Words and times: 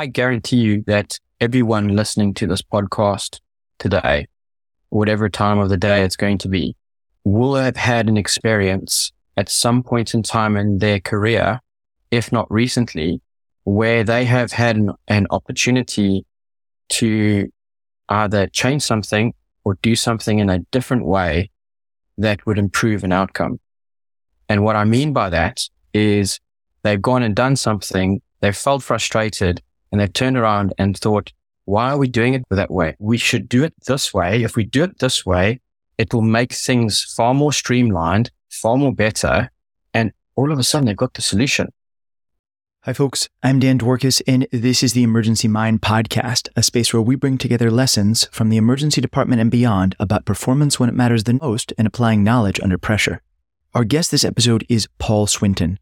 I 0.00 0.06
guarantee 0.06 0.56
you 0.56 0.82
that 0.86 1.18
everyone 1.42 1.88
listening 1.88 2.32
to 2.32 2.46
this 2.46 2.62
podcast 2.62 3.38
today, 3.78 4.28
whatever 4.88 5.28
time 5.28 5.58
of 5.58 5.68
the 5.68 5.76
day 5.76 6.04
it's 6.04 6.16
going 6.16 6.38
to 6.38 6.48
be, 6.48 6.74
will 7.24 7.54
have 7.54 7.76
had 7.76 8.08
an 8.08 8.16
experience 8.16 9.12
at 9.36 9.50
some 9.50 9.82
point 9.82 10.14
in 10.14 10.22
time 10.22 10.56
in 10.56 10.78
their 10.78 11.00
career, 11.00 11.60
if 12.10 12.32
not 12.32 12.50
recently, 12.50 13.20
where 13.64 14.02
they 14.02 14.24
have 14.24 14.52
had 14.52 14.76
an, 14.76 14.92
an 15.08 15.26
opportunity 15.28 16.24
to 16.88 17.52
either 18.08 18.46
change 18.46 18.80
something 18.80 19.34
or 19.64 19.76
do 19.82 19.94
something 19.94 20.38
in 20.38 20.48
a 20.48 20.60
different 20.70 21.04
way 21.04 21.50
that 22.16 22.46
would 22.46 22.56
improve 22.56 23.04
an 23.04 23.12
outcome. 23.12 23.60
And 24.48 24.64
what 24.64 24.76
I 24.76 24.84
mean 24.84 25.12
by 25.12 25.28
that 25.28 25.60
is 25.92 26.40
they've 26.84 27.02
gone 27.02 27.22
and 27.22 27.36
done 27.36 27.54
something, 27.54 28.22
they've 28.40 28.56
felt 28.56 28.82
frustrated 28.82 29.60
and 29.90 30.00
they've 30.00 30.12
turned 30.12 30.36
around 30.36 30.74
and 30.78 30.96
thought, 30.96 31.32
why 31.64 31.90
are 31.90 31.98
we 31.98 32.08
doing 32.08 32.34
it 32.34 32.44
that 32.50 32.70
way? 32.70 32.96
We 32.98 33.18
should 33.18 33.48
do 33.48 33.64
it 33.64 33.74
this 33.86 34.12
way. 34.12 34.42
If 34.42 34.56
we 34.56 34.64
do 34.64 34.84
it 34.84 34.98
this 34.98 35.24
way, 35.24 35.60
it 35.98 36.12
will 36.12 36.22
make 36.22 36.52
things 36.52 37.04
far 37.16 37.34
more 37.34 37.52
streamlined, 37.52 38.30
far 38.50 38.76
more 38.76 38.94
better. 38.94 39.50
And 39.94 40.12
all 40.34 40.52
of 40.52 40.58
a 40.58 40.62
sudden 40.62 40.86
they've 40.86 40.96
got 40.96 41.14
the 41.14 41.22
solution. 41.22 41.68
Hi, 42.84 42.94
folks. 42.94 43.28
I'm 43.42 43.58
Dan 43.58 43.78
Dworkis, 43.78 44.22
and 44.26 44.46
this 44.52 44.82
is 44.82 44.94
the 44.94 45.02
Emergency 45.02 45.48
Mind 45.48 45.82
Podcast, 45.82 46.48
a 46.56 46.62
space 46.62 46.94
where 46.94 47.02
we 47.02 47.14
bring 47.14 47.36
together 47.36 47.70
lessons 47.70 48.24
from 48.32 48.48
the 48.48 48.56
emergency 48.56 49.02
department 49.02 49.42
and 49.42 49.50
beyond 49.50 49.94
about 50.00 50.24
performance 50.24 50.80
when 50.80 50.88
it 50.88 50.94
matters 50.94 51.24
the 51.24 51.34
most 51.34 51.74
and 51.76 51.86
applying 51.86 52.24
knowledge 52.24 52.58
under 52.62 52.78
pressure. 52.78 53.20
Our 53.74 53.84
guest 53.84 54.10
this 54.10 54.24
episode 54.24 54.64
is 54.70 54.88
Paul 54.98 55.26
Swinton. 55.26 55.78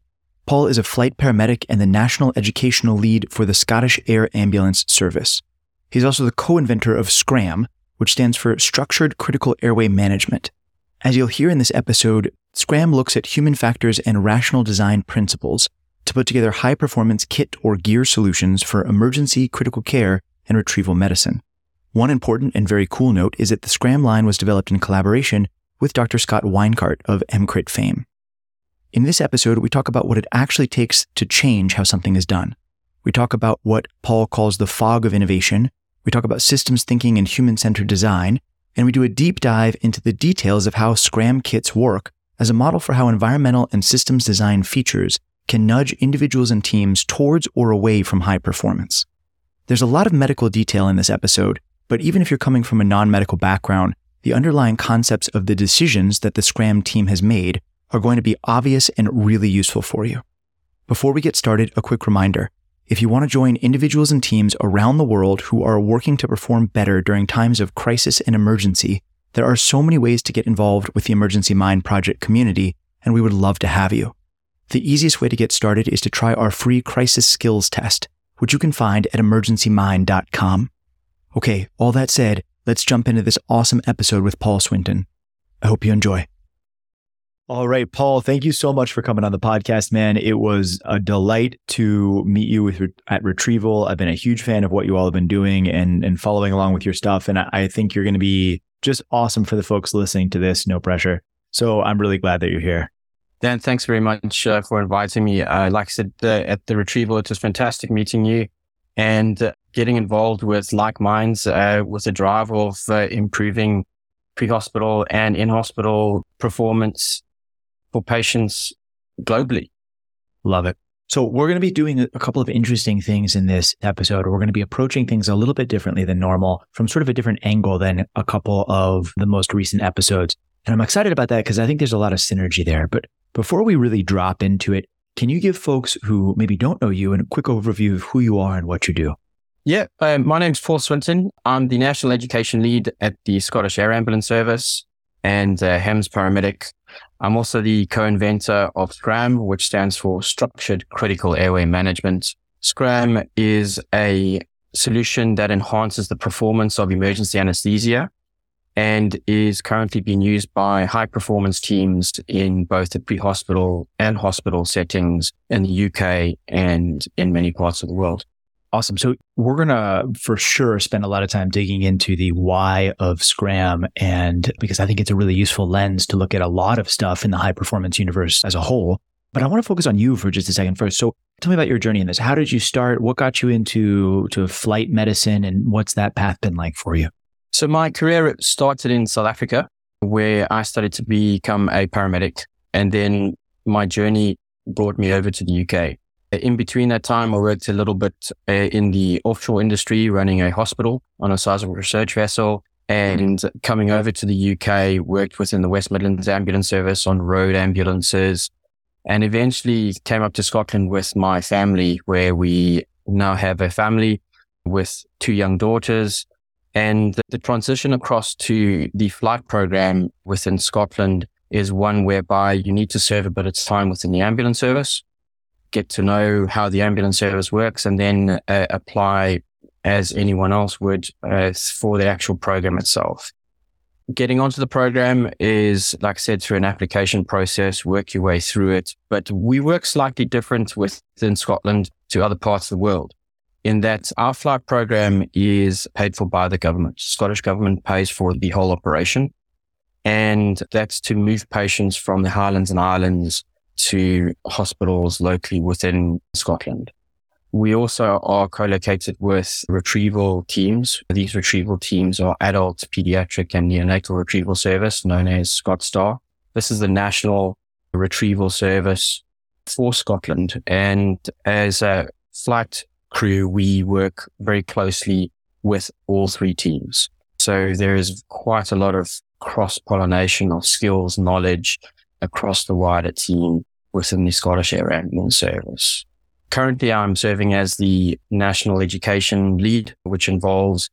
Paul 0.49 0.65
is 0.65 0.79
a 0.79 0.83
flight 0.83 1.15
paramedic 1.15 1.63
and 1.69 1.79
the 1.79 1.85
national 1.85 2.33
educational 2.35 2.97
lead 2.97 3.31
for 3.31 3.45
the 3.45 3.53
Scottish 3.53 3.99
Air 4.07 4.35
Ambulance 4.35 4.83
Service. 4.87 5.43
He's 5.91 6.03
also 6.03 6.25
the 6.25 6.31
co 6.31 6.57
inventor 6.57 6.95
of 6.95 7.11
SCRAM, 7.11 7.67
which 7.97 8.13
stands 8.13 8.35
for 8.35 8.57
Structured 8.57 9.19
Critical 9.19 9.55
Airway 9.61 9.89
Management. 9.89 10.49
As 11.01 11.15
you'll 11.15 11.27
hear 11.27 11.51
in 11.51 11.59
this 11.59 11.71
episode, 11.75 12.33
SCRAM 12.55 12.95
looks 12.95 13.15
at 13.15 13.37
human 13.37 13.53
factors 13.53 13.99
and 13.99 14.25
rational 14.25 14.63
design 14.63 15.03
principles 15.03 15.69
to 16.05 16.15
put 16.15 16.25
together 16.25 16.49
high 16.49 16.73
performance 16.73 17.25
kit 17.25 17.55
or 17.61 17.75
gear 17.75 18.03
solutions 18.03 18.63
for 18.63 18.83
emergency 18.83 19.47
critical 19.47 19.83
care 19.83 20.19
and 20.47 20.57
retrieval 20.57 20.95
medicine. 20.95 21.43
One 21.91 22.09
important 22.09 22.53
and 22.55 22.67
very 22.67 22.87
cool 22.89 23.13
note 23.13 23.35
is 23.37 23.49
that 23.49 23.61
the 23.61 23.69
Scram 23.69 24.03
line 24.03 24.25
was 24.25 24.39
developed 24.39 24.71
in 24.71 24.79
collaboration 24.79 25.47
with 25.79 25.93
Dr. 25.93 26.17
Scott 26.17 26.41
Weingart 26.41 27.01
of 27.05 27.23
EMCrit 27.31 27.69
fame. 27.69 28.07
In 28.91 29.03
this 29.03 29.21
episode, 29.21 29.59
we 29.59 29.69
talk 29.69 29.87
about 29.87 30.07
what 30.07 30.17
it 30.17 30.25
actually 30.31 30.65
takes 30.65 31.05
to 31.13 31.23
change 31.23 31.75
how 31.75 31.83
something 31.83 32.15
is 32.15 32.25
done. 32.25 32.55
We 33.03 33.11
talk 33.11 33.33
about 33.33 33.59
what 33.61 33.87
Paul 34.01 34.25
calls 34.25 34.57
the 34.57 34.65
fog 34.65 35.05
of 35.05 35.13
innovation. 35.13 35.69
We 36.05 36.11
talk 36.11 36.23
about 36.23 36.41
systems 36.41 36.83
thinking 36.83 37.19
and 37.19 37.27
human 37.27 37.55
centered 37.55 37.85
design. 37.85 38.39
And 38.75 38.87
we 38.87 38.91
do 38.91 39.03
a 39.03 39.09
deep 39.09 39.41
dive 39.41 39.75
into 39.81 40.01
the 40.01 40.13
details 40.13 40.65
of 40.65 40.75
how 40.75 40.95
Scram 40.95 41.41
kits 41.41 41.75
work 41.75 42.11
as 42.39 42.49
a 42.49 42.53
model 42.53 42.79
for 42.79 42.93
how 42.93 43.09
environmental 43.09 43.69
and 43.71 43.85
systems 43.85 44.25
design 44.25 44.63
features 44.63 45.19
can 45.47 45.67
nudge 45.67 45.93
individuals 45.93 46.49
and 46.49 46.63
teams 46.63 47.03
towards 47.03 47.47
or 47.53 47.69
away 47.69 48.01
from 48.01 48.21
high 48.21 48.39
performance. 48.39 49.05
There's 49.67 49.83
a 49.83 49.87
lot 49.87 50.07
of 50.07 50.13
medical 50.13 50.49
detail 50.49 50.87
in 50.87 50.95
this 50.95 51.11
episode, 51.11 51.59
but 51.89 52.01
even 52.01 52.23
if 52.23 52.31
you're 52.31 52.39
coming 52.39 52.63
from 52.63 52.81
a 52.81 52.85
non 52.85 53.11
medical 53.11 53.37
background, 53.37 53.93
the 54.23 54.33
underlying 54.33 54.77
concepts 54.77 55.27
of 55.27 55.45
the 55.45 55.55
decisions 55.55 56.21
that 56.21 56.33
the 56.33 56.41
Scram 56.41 56.81
team 56.81 57.05
has 57.05 57.21
made 57.21 57.61
are 57.91 57.99
going 57.99 58.15
to 58.15 58.21
be 58.21 58.35
obvious 58.43 58.89
and 58.89 59.25
really 59.25 59.49
useful 59.49 59.81
for 59.81 60.05
you. 60.05 60.21
Before 60.87 61.13
we 61.13 61.21
get 61.21 61.35
started, 61.35 61.71
a 61.75 61.81
quick 61.81 62.07
reminder. 62.07 62.49
If 62.87 63.01
you 63.01 63.09
want 63.09 63.23
to 63.23 63.27
join 63.27 63.55
individuals 63.57 64.11
and 64.11 64.23
teams 64.23 64.55
around 64.61 64.97
the 64.97 65.03
world 65.03 65.41
who 65.41 65.63
are 65.63 65.79
working 65.79 66.17
to 66.17 66.27
perform 66.27 66.65
better 66.65 67.01
during 67.01 67.27
times 67.27 67.59
of 67.59 67.75
crisis 67.75 68.21
and 68.21 68.35
emergency, 68.35 69.03
there 69.33 69.45
are 69.45 69.55
so 69.55 69.83
many 69.83 69.99
ways 69.99 70.23
to 70.23 70.33
get 70.33 70.47
involved 70.47 70.89
with 70.95 71.03
the 71.03 71.13
Emergency 71.13 71.53
Mind 71.53 71.85
Project 71.85 72.19
community, 72.19 72.75
and 73.05 73.13
we 73.13 73.21
would 73.21 73.33
love 73.33 73.59
to 73.59 73.67
have 73.67 73.93
you. 73.93 74.15
The 74.69 74.91
easiest 74.91 75.21
way 75.21 75.29
to 75.29 75.35
get 75.35 75.51
started 75.51 75.87
is 75.87 76.01
to 76.01 76.09
try 76.09 76.33
our 76.33 76.49
free 76.49 76.81
crisis 76.81 77.27
skills 77.27 77.69
test, 77.69 78.07
which 78.39 78.53
you 78.53 78.59
can 78.59 78.71
find 78.71 79.05
at 79.07 79.19
emergencymind.com. 79.19 80.71
Okay, 81.37 81.67
all 81.77 81.91
that 81.91 82.09
said, 82.09 82.43
let's 82.65 82.83
jump 82.83 83.07
into 83.07 83.21
this 83.21 83.37
awesome 83.47 83.81
episode 83.85 84.23
with 84.23 84.39
Paul 84.39 84.59
Swinton. 84.59 85.05
I 85.61 85.67
hope 85.67 85.85
you 85.85 85.93
enjoy. 85.93 86.25
All 87.49 87.67
right, 87.67 87.91
Paul, 87.91 88.21
thank 88.21 88.45
you 88.45 88.51
so 88.51 88.71
much 88.71 88.93
for 88.93 89.01
coming 89.01 89.23
on 89.23 89.31
the 89.31 89.39
podcast, 89.39 89.91
man. 89.91 90.17
It 90.17 90.37
was 90.37 90.79
a 90.85 90.99
delight 90.99 91.59
to 91.69 92.23
meet 92.25 92.47
you 92.47 92.61
with, 92.61 92.79
at 93.07 93.23
Retrieval. 93.23 93.85
I've 93.85 93.97
been 93.97 94.07
a 94.07 94.13
huge 94.13 94.43
fan 94.43 94.63
of 94.63 94.71
what 94.71 94.85
you 94.85 94.95
all 94.95 95.05
have 95.05 95.15
been 95.15 95.27
doing 95.27 95.67
and, 95.67 96.05
and 96.05 96.21
following 96.21 96.53
along 96.53 96.75
with 96.75 96.85
your 96.85 96.93
stuff. 96.93 97.27
And 97.27 97.39
I, 97.39 97.49
I 97.51 97.67
think 97.67 97.95
you're 97.95 98.03
going 98.03 98.13
to 98.13 98.19
be 98.19 98.61
just 98.83 99.01
awesome 99.09 99.45
for 99.45 99.55
the 99.55 99.63
folks 99.63 99.95
listening 99.95 100.29
to 100.29 100.37
this. 100.37 100.67
No 100.67 100.79
pressure. 100.79 101.23
So 101.49 101.81
I'm 101.81 101.97
really 101.97 102.19
glad 102.19 102.39
that 102.41 102.51
you're 102.51 102.59
here. 102.59 102.91
Dan, 103.41 103.57
thanks 103.57 103.83
very 103.83 103.99
much 103.99 104.45
uh, 104.45 104.61
for 104.61 104.79
inviting 104.79 105.23
me. 105.23 105.41
Uh, 105.41 105.71
like 105.71 105.87
I 105.87 105.89
said, 105.89 106.13
uh, 106.21 106.27
at 106.27 106.63
the 106.67 106.77
retrieval, 106.77 107.17
it 107.17 107.29
was 107.29 107.39
fantastic 107.39 107.89
meeting 107.89 108.25
you 108.25 108.47
and 108.95 109.41
uh, 109.41 109.53
getting 109.73 109.95
involved 109.95 110.43
with 110.43 110.71
like 110.71 111.01
minds 111.01 111.47
uh, 111.47 111.81
with 111.83 112.03
the 112.03 112.11
drive 112.11 112.51
of 112.51 112.77
uh, 112.89 113.07
improving 113.09 113.87
pre-hospital 114.35 115.07
and 115.09 115.35
in-hospital 115.35 116.27
performance 116.37 117.23
for 117.91 118.01
patients 118.01 118.73
globally. 119.21 119.71
Love 120.43 120.65
it. 120.65 120.77
So 121.07 121.23
we're 121.23 121.47
going 121.47 121.55
to 121.55 121.59
be 121.59 121.71
doing 121.71 122.01
a 122.01 122.19
couple 122.19 122.39
of 122.39 122.49
interesting 122.49 123.01
things 123.01 123.35
in 123.35 123.47
this 123.47 123.75
episode. 123.81 124.27
We're 124.27 124.37
going 124.37 124.47
to 124.47 124.53
be 124.53 124.61
approaching 124.61 125.07
things 125.07 125.27
a 125.27 125.33
little 125.33 125.55
bit 125.55 125.67
differently 125.67 126.05
than 126.05 126.19
normal 126.19 126.63
from 126.73 126.87
sort 126.87 127.01
of 127.01 127.09
a 127.09 127.13
different 127.13 127.39
angle 127.41 127.79
than 127.79 128.05
a 128.15 128.23
couple 128.23 128.65
of 128.67 129.11
the 129.17 129.25
most 129.25 129.51
recent 129.51 129.81
episodes. 129.81 130.35
And 130.67 130.73
I'm 130.73 130.81
excited 130.81 131.11
about 131.11 131.29
that 131.29 131.43
because 131.43 131.57
I 131.57 131.65
think 131.65 131.79
there's 131.79 131.93
a 131.93 131.97
lot 131.97 132.13
of 132.13 132.19
synergy 132.19 132.63
there. 132.63 132.87
But 132.87 133.05
before 133.33 133.63
we 133.63 133.75
really 133.75 134.03
drop 134.03 134.43
into 134.43 134.71
it, 134.71 134.85
can 135.15 135.29
you 135.29 135.39
give 135.39 135.57
folks 135.57 135.97
who 136.03 136.35
maybe 136.37 136.55
don't 136.55 136.79
know 136.79 136.89
you 136.89 137.13
a 137.13 137.25
quick 137.25 137.47
overview 137.47 137.95
of 137.95 138.03
who 138.03 138.19
you 138.19 138.37
are 138.37 138.57
and 138.57 138.67
what 138.67 138.87
you 138.87 138.93
do? 138.93 139.15
Yeah, 139.65 139.87
um, 139.99 140.27
my 140.27 140.39
name's 140.39 140.59
Paul 140.59 140.79
Swinton. 140.79 141.31
I'm 141.43 141.67
the 141.67 141.77
National 141.77 142.11
Education 142.11 142.61
Lead 142.61 142.91
at 143.01 143.15
the 143.25 143.39
Scottish 143.39 143.77
Air 143.77 143.91
Ambulance 143.91 144.27
Service 144.27 144.85
and 145.23 145.61
uh, 145.61 145.79
HEMS 145.79 146.07
paramedic. 146.07 146.71
I'm 147.19 147.35
also 147.35 147.61
the 147.61 147.85
co-inventor 147.87 148.71
of 148.75 148.91
SCRAM, 148.91 149.45
which 149.45 149.65
stands 149.65 149.97
for 149.97 150.21
Structured 150.23 150.87
Critical 150.89 151.35
Airway 151.35 151.65
Management. 151.65 152.35
SCRAM 152.61 153.27
is 153.35 153.79
a 153.93 154.39
solution 154.73 155.35
that 155.35 155.51
enhances 155.51 156.07
the 156.07 156.15
performance 156.15 156.79
of 156.79 156.91
emergency 156.91 157.39
anesthesia 157.39 158.09
and 158.75 159.19
is 159.27 159.61
currently 159.61 159.99
being 159.99 160.21
used 160.21 160.53
by 160.53 160.85
high 160.85 161.05
performance 161.05 161.59
teams 161.59 162.13
in 162.27 162.63
both 162.65 162.91
the 162.91 162.99
pre-hospital 162.99 163.87
and 163.97 164.17
hospital 164.17 164.63
settings 164.63 165.33
in 165.49 165.63
the 165.63 165.85
UK 165.85 166.37
and 166.47 167.05
in 167.17 167.33
many 167.33 167.51
parts 167.51 167.83
of 167.83 167.89
the 167.89 167.95
world. 167.95 168.23
Awesome. 168.71 168.97
So 168.97 169.15
we're 169.35 169.55
going 169.55 169.69
to 169.69 170.07
for 170.19 170.37
sure 170.37 170.79
spend 170.79 171.03
a 171.03 171.07
lot 171.07 171.23
of 171.23 171.29
time 171.29 171.49
digging 171.49 171.81
into 171.81 172.15
the 172.15 172.31
why 172.33 172.93
of 172.99 173.23
Scram 173.23 173.87
and 173.95 174.51
because 174.59 174.79
I 174.79 174.85
think 174.85 174.99
it's 174.99 175.09
a 175.09 175.15
really 175.15 175.33
useful 175.33 175.67
lens 175.67 176.05
to 176.07 176.17
look 176.17 176.35
at 176.35 176.41
a 176.41 176.47
lot 176.47 176.77
of 176.77 176.87
stuff 176.87 177.25
in 177.25 177.31
the 177.31 177.37
high 177.37 177.51
performance 177.51 177.97
universe 177.97 178.45
as 178.45 178.53
a 178.53 178.61
whole. 178.61 179.01
But 179.33 179.41
I 179.41 179.47
want 179.47 179.63
to 179.63 179.67
focus 179.67 179.87
on 179.87 179.97
you 179.97 180.15
for 180.15 180.29
just 180.29 180.49
a 180.49 180.53
second 180.53 180.75
first. 180.75 180.99
So 180.99 181.15
tell 181.41 181.49
me 181.49 181.55
about 181.55 181.67
your 181.67 181.79
journey 181.79 181.99
in 181.99 182.07
this. 182.07 182.19
How 182.19 182.35
did 182.35 182.51
you 182.51 182.59
start? 182.59 183.01
What 183.01 183.17
got 183.17 183.41
you 183.41 183.49
into 183.49 184.27
to 184.29 184.47
flight 184.47 184.89
medicine 184.91 185.43
and 185.43 185.71
what's 185.71 185.95
that 185.95 186.15
path 186.15 186.39
been 186.41 186.55
like 186.55 186.75
for 186.75 186.95
you? 186.95 187.09
So 187.51 187.67
my 187.67 187.89
career 187.89 188.35
started 188.39 188.91
in 188.91 189.07
South 189.07 189.27
Africa, 189.27 189.67
where 190.01 190.51
I 190.51 190.61
started 190.61 190.93
to 190.93 191.03
become 191.03 191.69
a 191.69 191.87
paramedic. 191.87 192.43
And 192.73 192.91
then 192.91 193.35
my 193.65 193.87
journey 193.87 194.37
brought 194.67 194.99
me 194.99 195.11
over 195.11 195.31
to 195.31 195.43
the 195.43 195.67
UK. 195.67 195.97
In 196.31 196.55
between 196.57 196.89
that 196.89 197.03
time, 197.03 197.33
I 197.33 197.37
worked 197.37 197.67
a 197.67 197.73
little 197.73 197.95
bit 197.95 198.31
uh, 198.47 198.51
in 198.51 198.91
the 198.91 199.21
offshore 199.23 199.61
industry, 199.61 200.09
running 200.09 200.41
a 200.41 200.51
hospital 200.51 201.01
on 201.19 201.31
a 201.31 201.37
seismic 201.37 201.75
research 201.75 202.13
vessel. 202.13 202.63
And 202.87 203.41
coming 203.61 203.91
over 203.91 204.11
to 204.11 204.25
the 204.25 204.51
UK, 204.53 205.05
worked 205.05 205.37
within 205.37 205.61
the 205.61 205.69
West 205.69 205.91
Midlands 205.91 206.27
Ambulance 206.27 206.67
Service 206.67 207.05
on 207.05 207.21
road 207.21 207.55
ambulances, 207.55 208.49
and 209.05 209.23
eventually 209.23 209.93
came 210.05 210.23
up 210.23 210.33
to 210.33 210.43
Scotland 210.43 210.89
with 210.89 211.15
my 211.15 211.41
family, 211.41 211.99
where 212.05 212.33
we 212.33 212.85
now 213.05 213.35
have 213.35 213.61
a 213.61 213.69
family 213.69 214.21
with 214.65 215.05
two 215.19 215.33
young 215.33 215.57
daughters 215.57 216.25
and 216.75 217.15
the, 217.15 217.21
the 217.29 217.37
transition 217.37 217.93
across 217.93 218.35
to 218.35 218.89
the 218.93 219.09
flight 219.09 219.47
program 219.47 220.11
within 220.23 220.57
Scotland 220.57 221.27
is 221.49 221.73
one 221.73 222.05
whereby 222.05 222.53
you 222.53 222.71
need 222.71 222.89
to 222.91 222.99
serve 222.99 223.25
a 223.25 223.29
bit 223.29 223.47
of 223.47 223.55
time 223.55 223.89
within 223.89 224.11
the 224.11 224.21
ambulance 224.21 224.59
service, 224.59 225.03
get 225.71 225.89
to 225.89 226.01
know 226.01 226.47
how 226.47 226.69
the 226.69 226.81
ambulance 226.81 227.17
service 227.17 227.51
works, 227.51 227.85
and 227.85 227.99
then 227.99 228.39
uh, 228.47 228.67
apply 228.69 229.41
as 229.83 230.11
anyone 230.13 230.51
else 230.51 230.81
would 230.81 231.07
uh, 231.23 231.53
for 231.53 231.97
the 231.97 232.07
actual 232.07 232.35
program 232.35 232.77
itself. 232.77 233.31
Getting 234.13 234.39
onto 234.39 234.59
the 234.59 234.67
program 234.67 235.29
is, 235.39 235.95
like 236.01 236.17
I 236.17 236.19
said, 236.19 236.41
through 236.41 236.57
an 236.57 236.65
application 236.65 237.23
process, 237.23 237.85
work 237.85 238.13
your 238.13 238.23
way 238.23 238.39
through 238.39 238.71
it. 238.71 238.95
But 239.09 239.29
we 239.31 239.59
work 239.59 239.85
slightly 239.85 240.25
different 240.25 240.75
within 240.75 241.35
Scotland 241.35 241.91
to 242.09 242.23
other 242.23 242.35
parts 242.35 242.71
of 242.71 242.77
the 242.77 242.83
world. 242.83 243.13
in 243.63 243.81
that 243.81 244.11
our 244.17 244.33
flight 244.33 244.65
program 244.65 245.23
is 245.33 245.87
paid 245.93 246.15
for 246.15 246.25
by 246.25 246.47
the 246.47 246.57
government. 246.57 246.99
Scottish 246.99 247.41
government 247.41 247.83
pays 247.83 248.09
for 248.09 248.33
the 248.33 248.49
whole 248.49 248.71
operation. 248.71 249.33
And 250.05 250.61
that's 250.71 251.01
to 251.01 251.15
move 251.15 251.49
patients 251.49 251.95
from 251.95 252.23
the 252.23 252.29
Highlands 252.29 252.71
and 252.71 252.79
Islands 252.79 253.43
to 253.79 254.33
hospitals 254.47 255.21
locally 255.21 255.61
within 255.61 256.21
Scotland. 256.33 256.91
We 257.51 257.73
also 257.73 258.19
are 258.21 258.47
co-located 258.47 259.15
with 259.19 259.65
retrieval 259.67 260.43
teams. 260.43 261.01
These 261.09 261.33
retrieval 261.33 261.79
teams 261.79 262.19
are 262.19 262.35
adult, 262.41 262.83
pediatric 262.95 263.55
and 263.55 263.71
neonatal 263.71 264.17
retrieval 264.17 264.53
service 264.53 265.03
known 265.03 265.27
as 265.27 265.49
ScotStar. 265.49 266.19
This 266.53 266.69
is 266.69 266.79
the 266.79 266.87
national 266.87 267.57
retrieval 267.93 268.51
service 268.51 269.23
for 269.65 269.93
Scotland. 269.93 270.61
And 270.67 271.17
as 271.45 271.81
a 271.81 272.09
flight 272.33 272.85
crew, 273.09 273.49
we 273.49 273.81
work 273.81 274.29
very 274.39 274.61
closely 274.61 275.31
with 275.63 275.89
all 276.05 276.27
three 276.27 276.53
teams. 276.53 277.09
So 277.39 277.73
there 277.73 277.95
is 277.95 278.23
quite 278.29 278.71
a 278.71 278.75
lot 278.75 278.93
of 278.93 279.09
cross 279.39 279.79
pollination 279.79 280.51
of 280.51 280.65
skills, 280.65 281.17
knowledge 281.17 281.79
across 282.21 282.65
the 282.65 282.75
wider 282.75 283.11
team 283.11 283.65
within 283.93 284.25
the 284.25 284.31
Scottish 284.31 284.73
Air 284.73 284.91
Ambulance 284.91 285.37
Service. 285.37 286.05
Currently, 286.49 286.91
I'm 286.91 287.15
serving 287.15 287.53
as 287.53 287.77
the 287.77 288.19
national 288.31 288.81
education 288.81 289.57
lead, 289.57 289.95
which 290.03 290.27
involves 290.27 290.89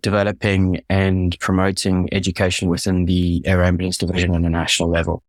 developing 0.00 0.82
and 0.88 1.36
promoting 1.40 2.08
education 2.12 2.68
within 2.68 3.06
the 3.06 3.42
air 3.44 3.64
ambulance 3.64 3.98
division 3.98 4.34
on 4.34 4.44
a 4.44 4.50
national 4.50 4.88
level. 4.88 5.22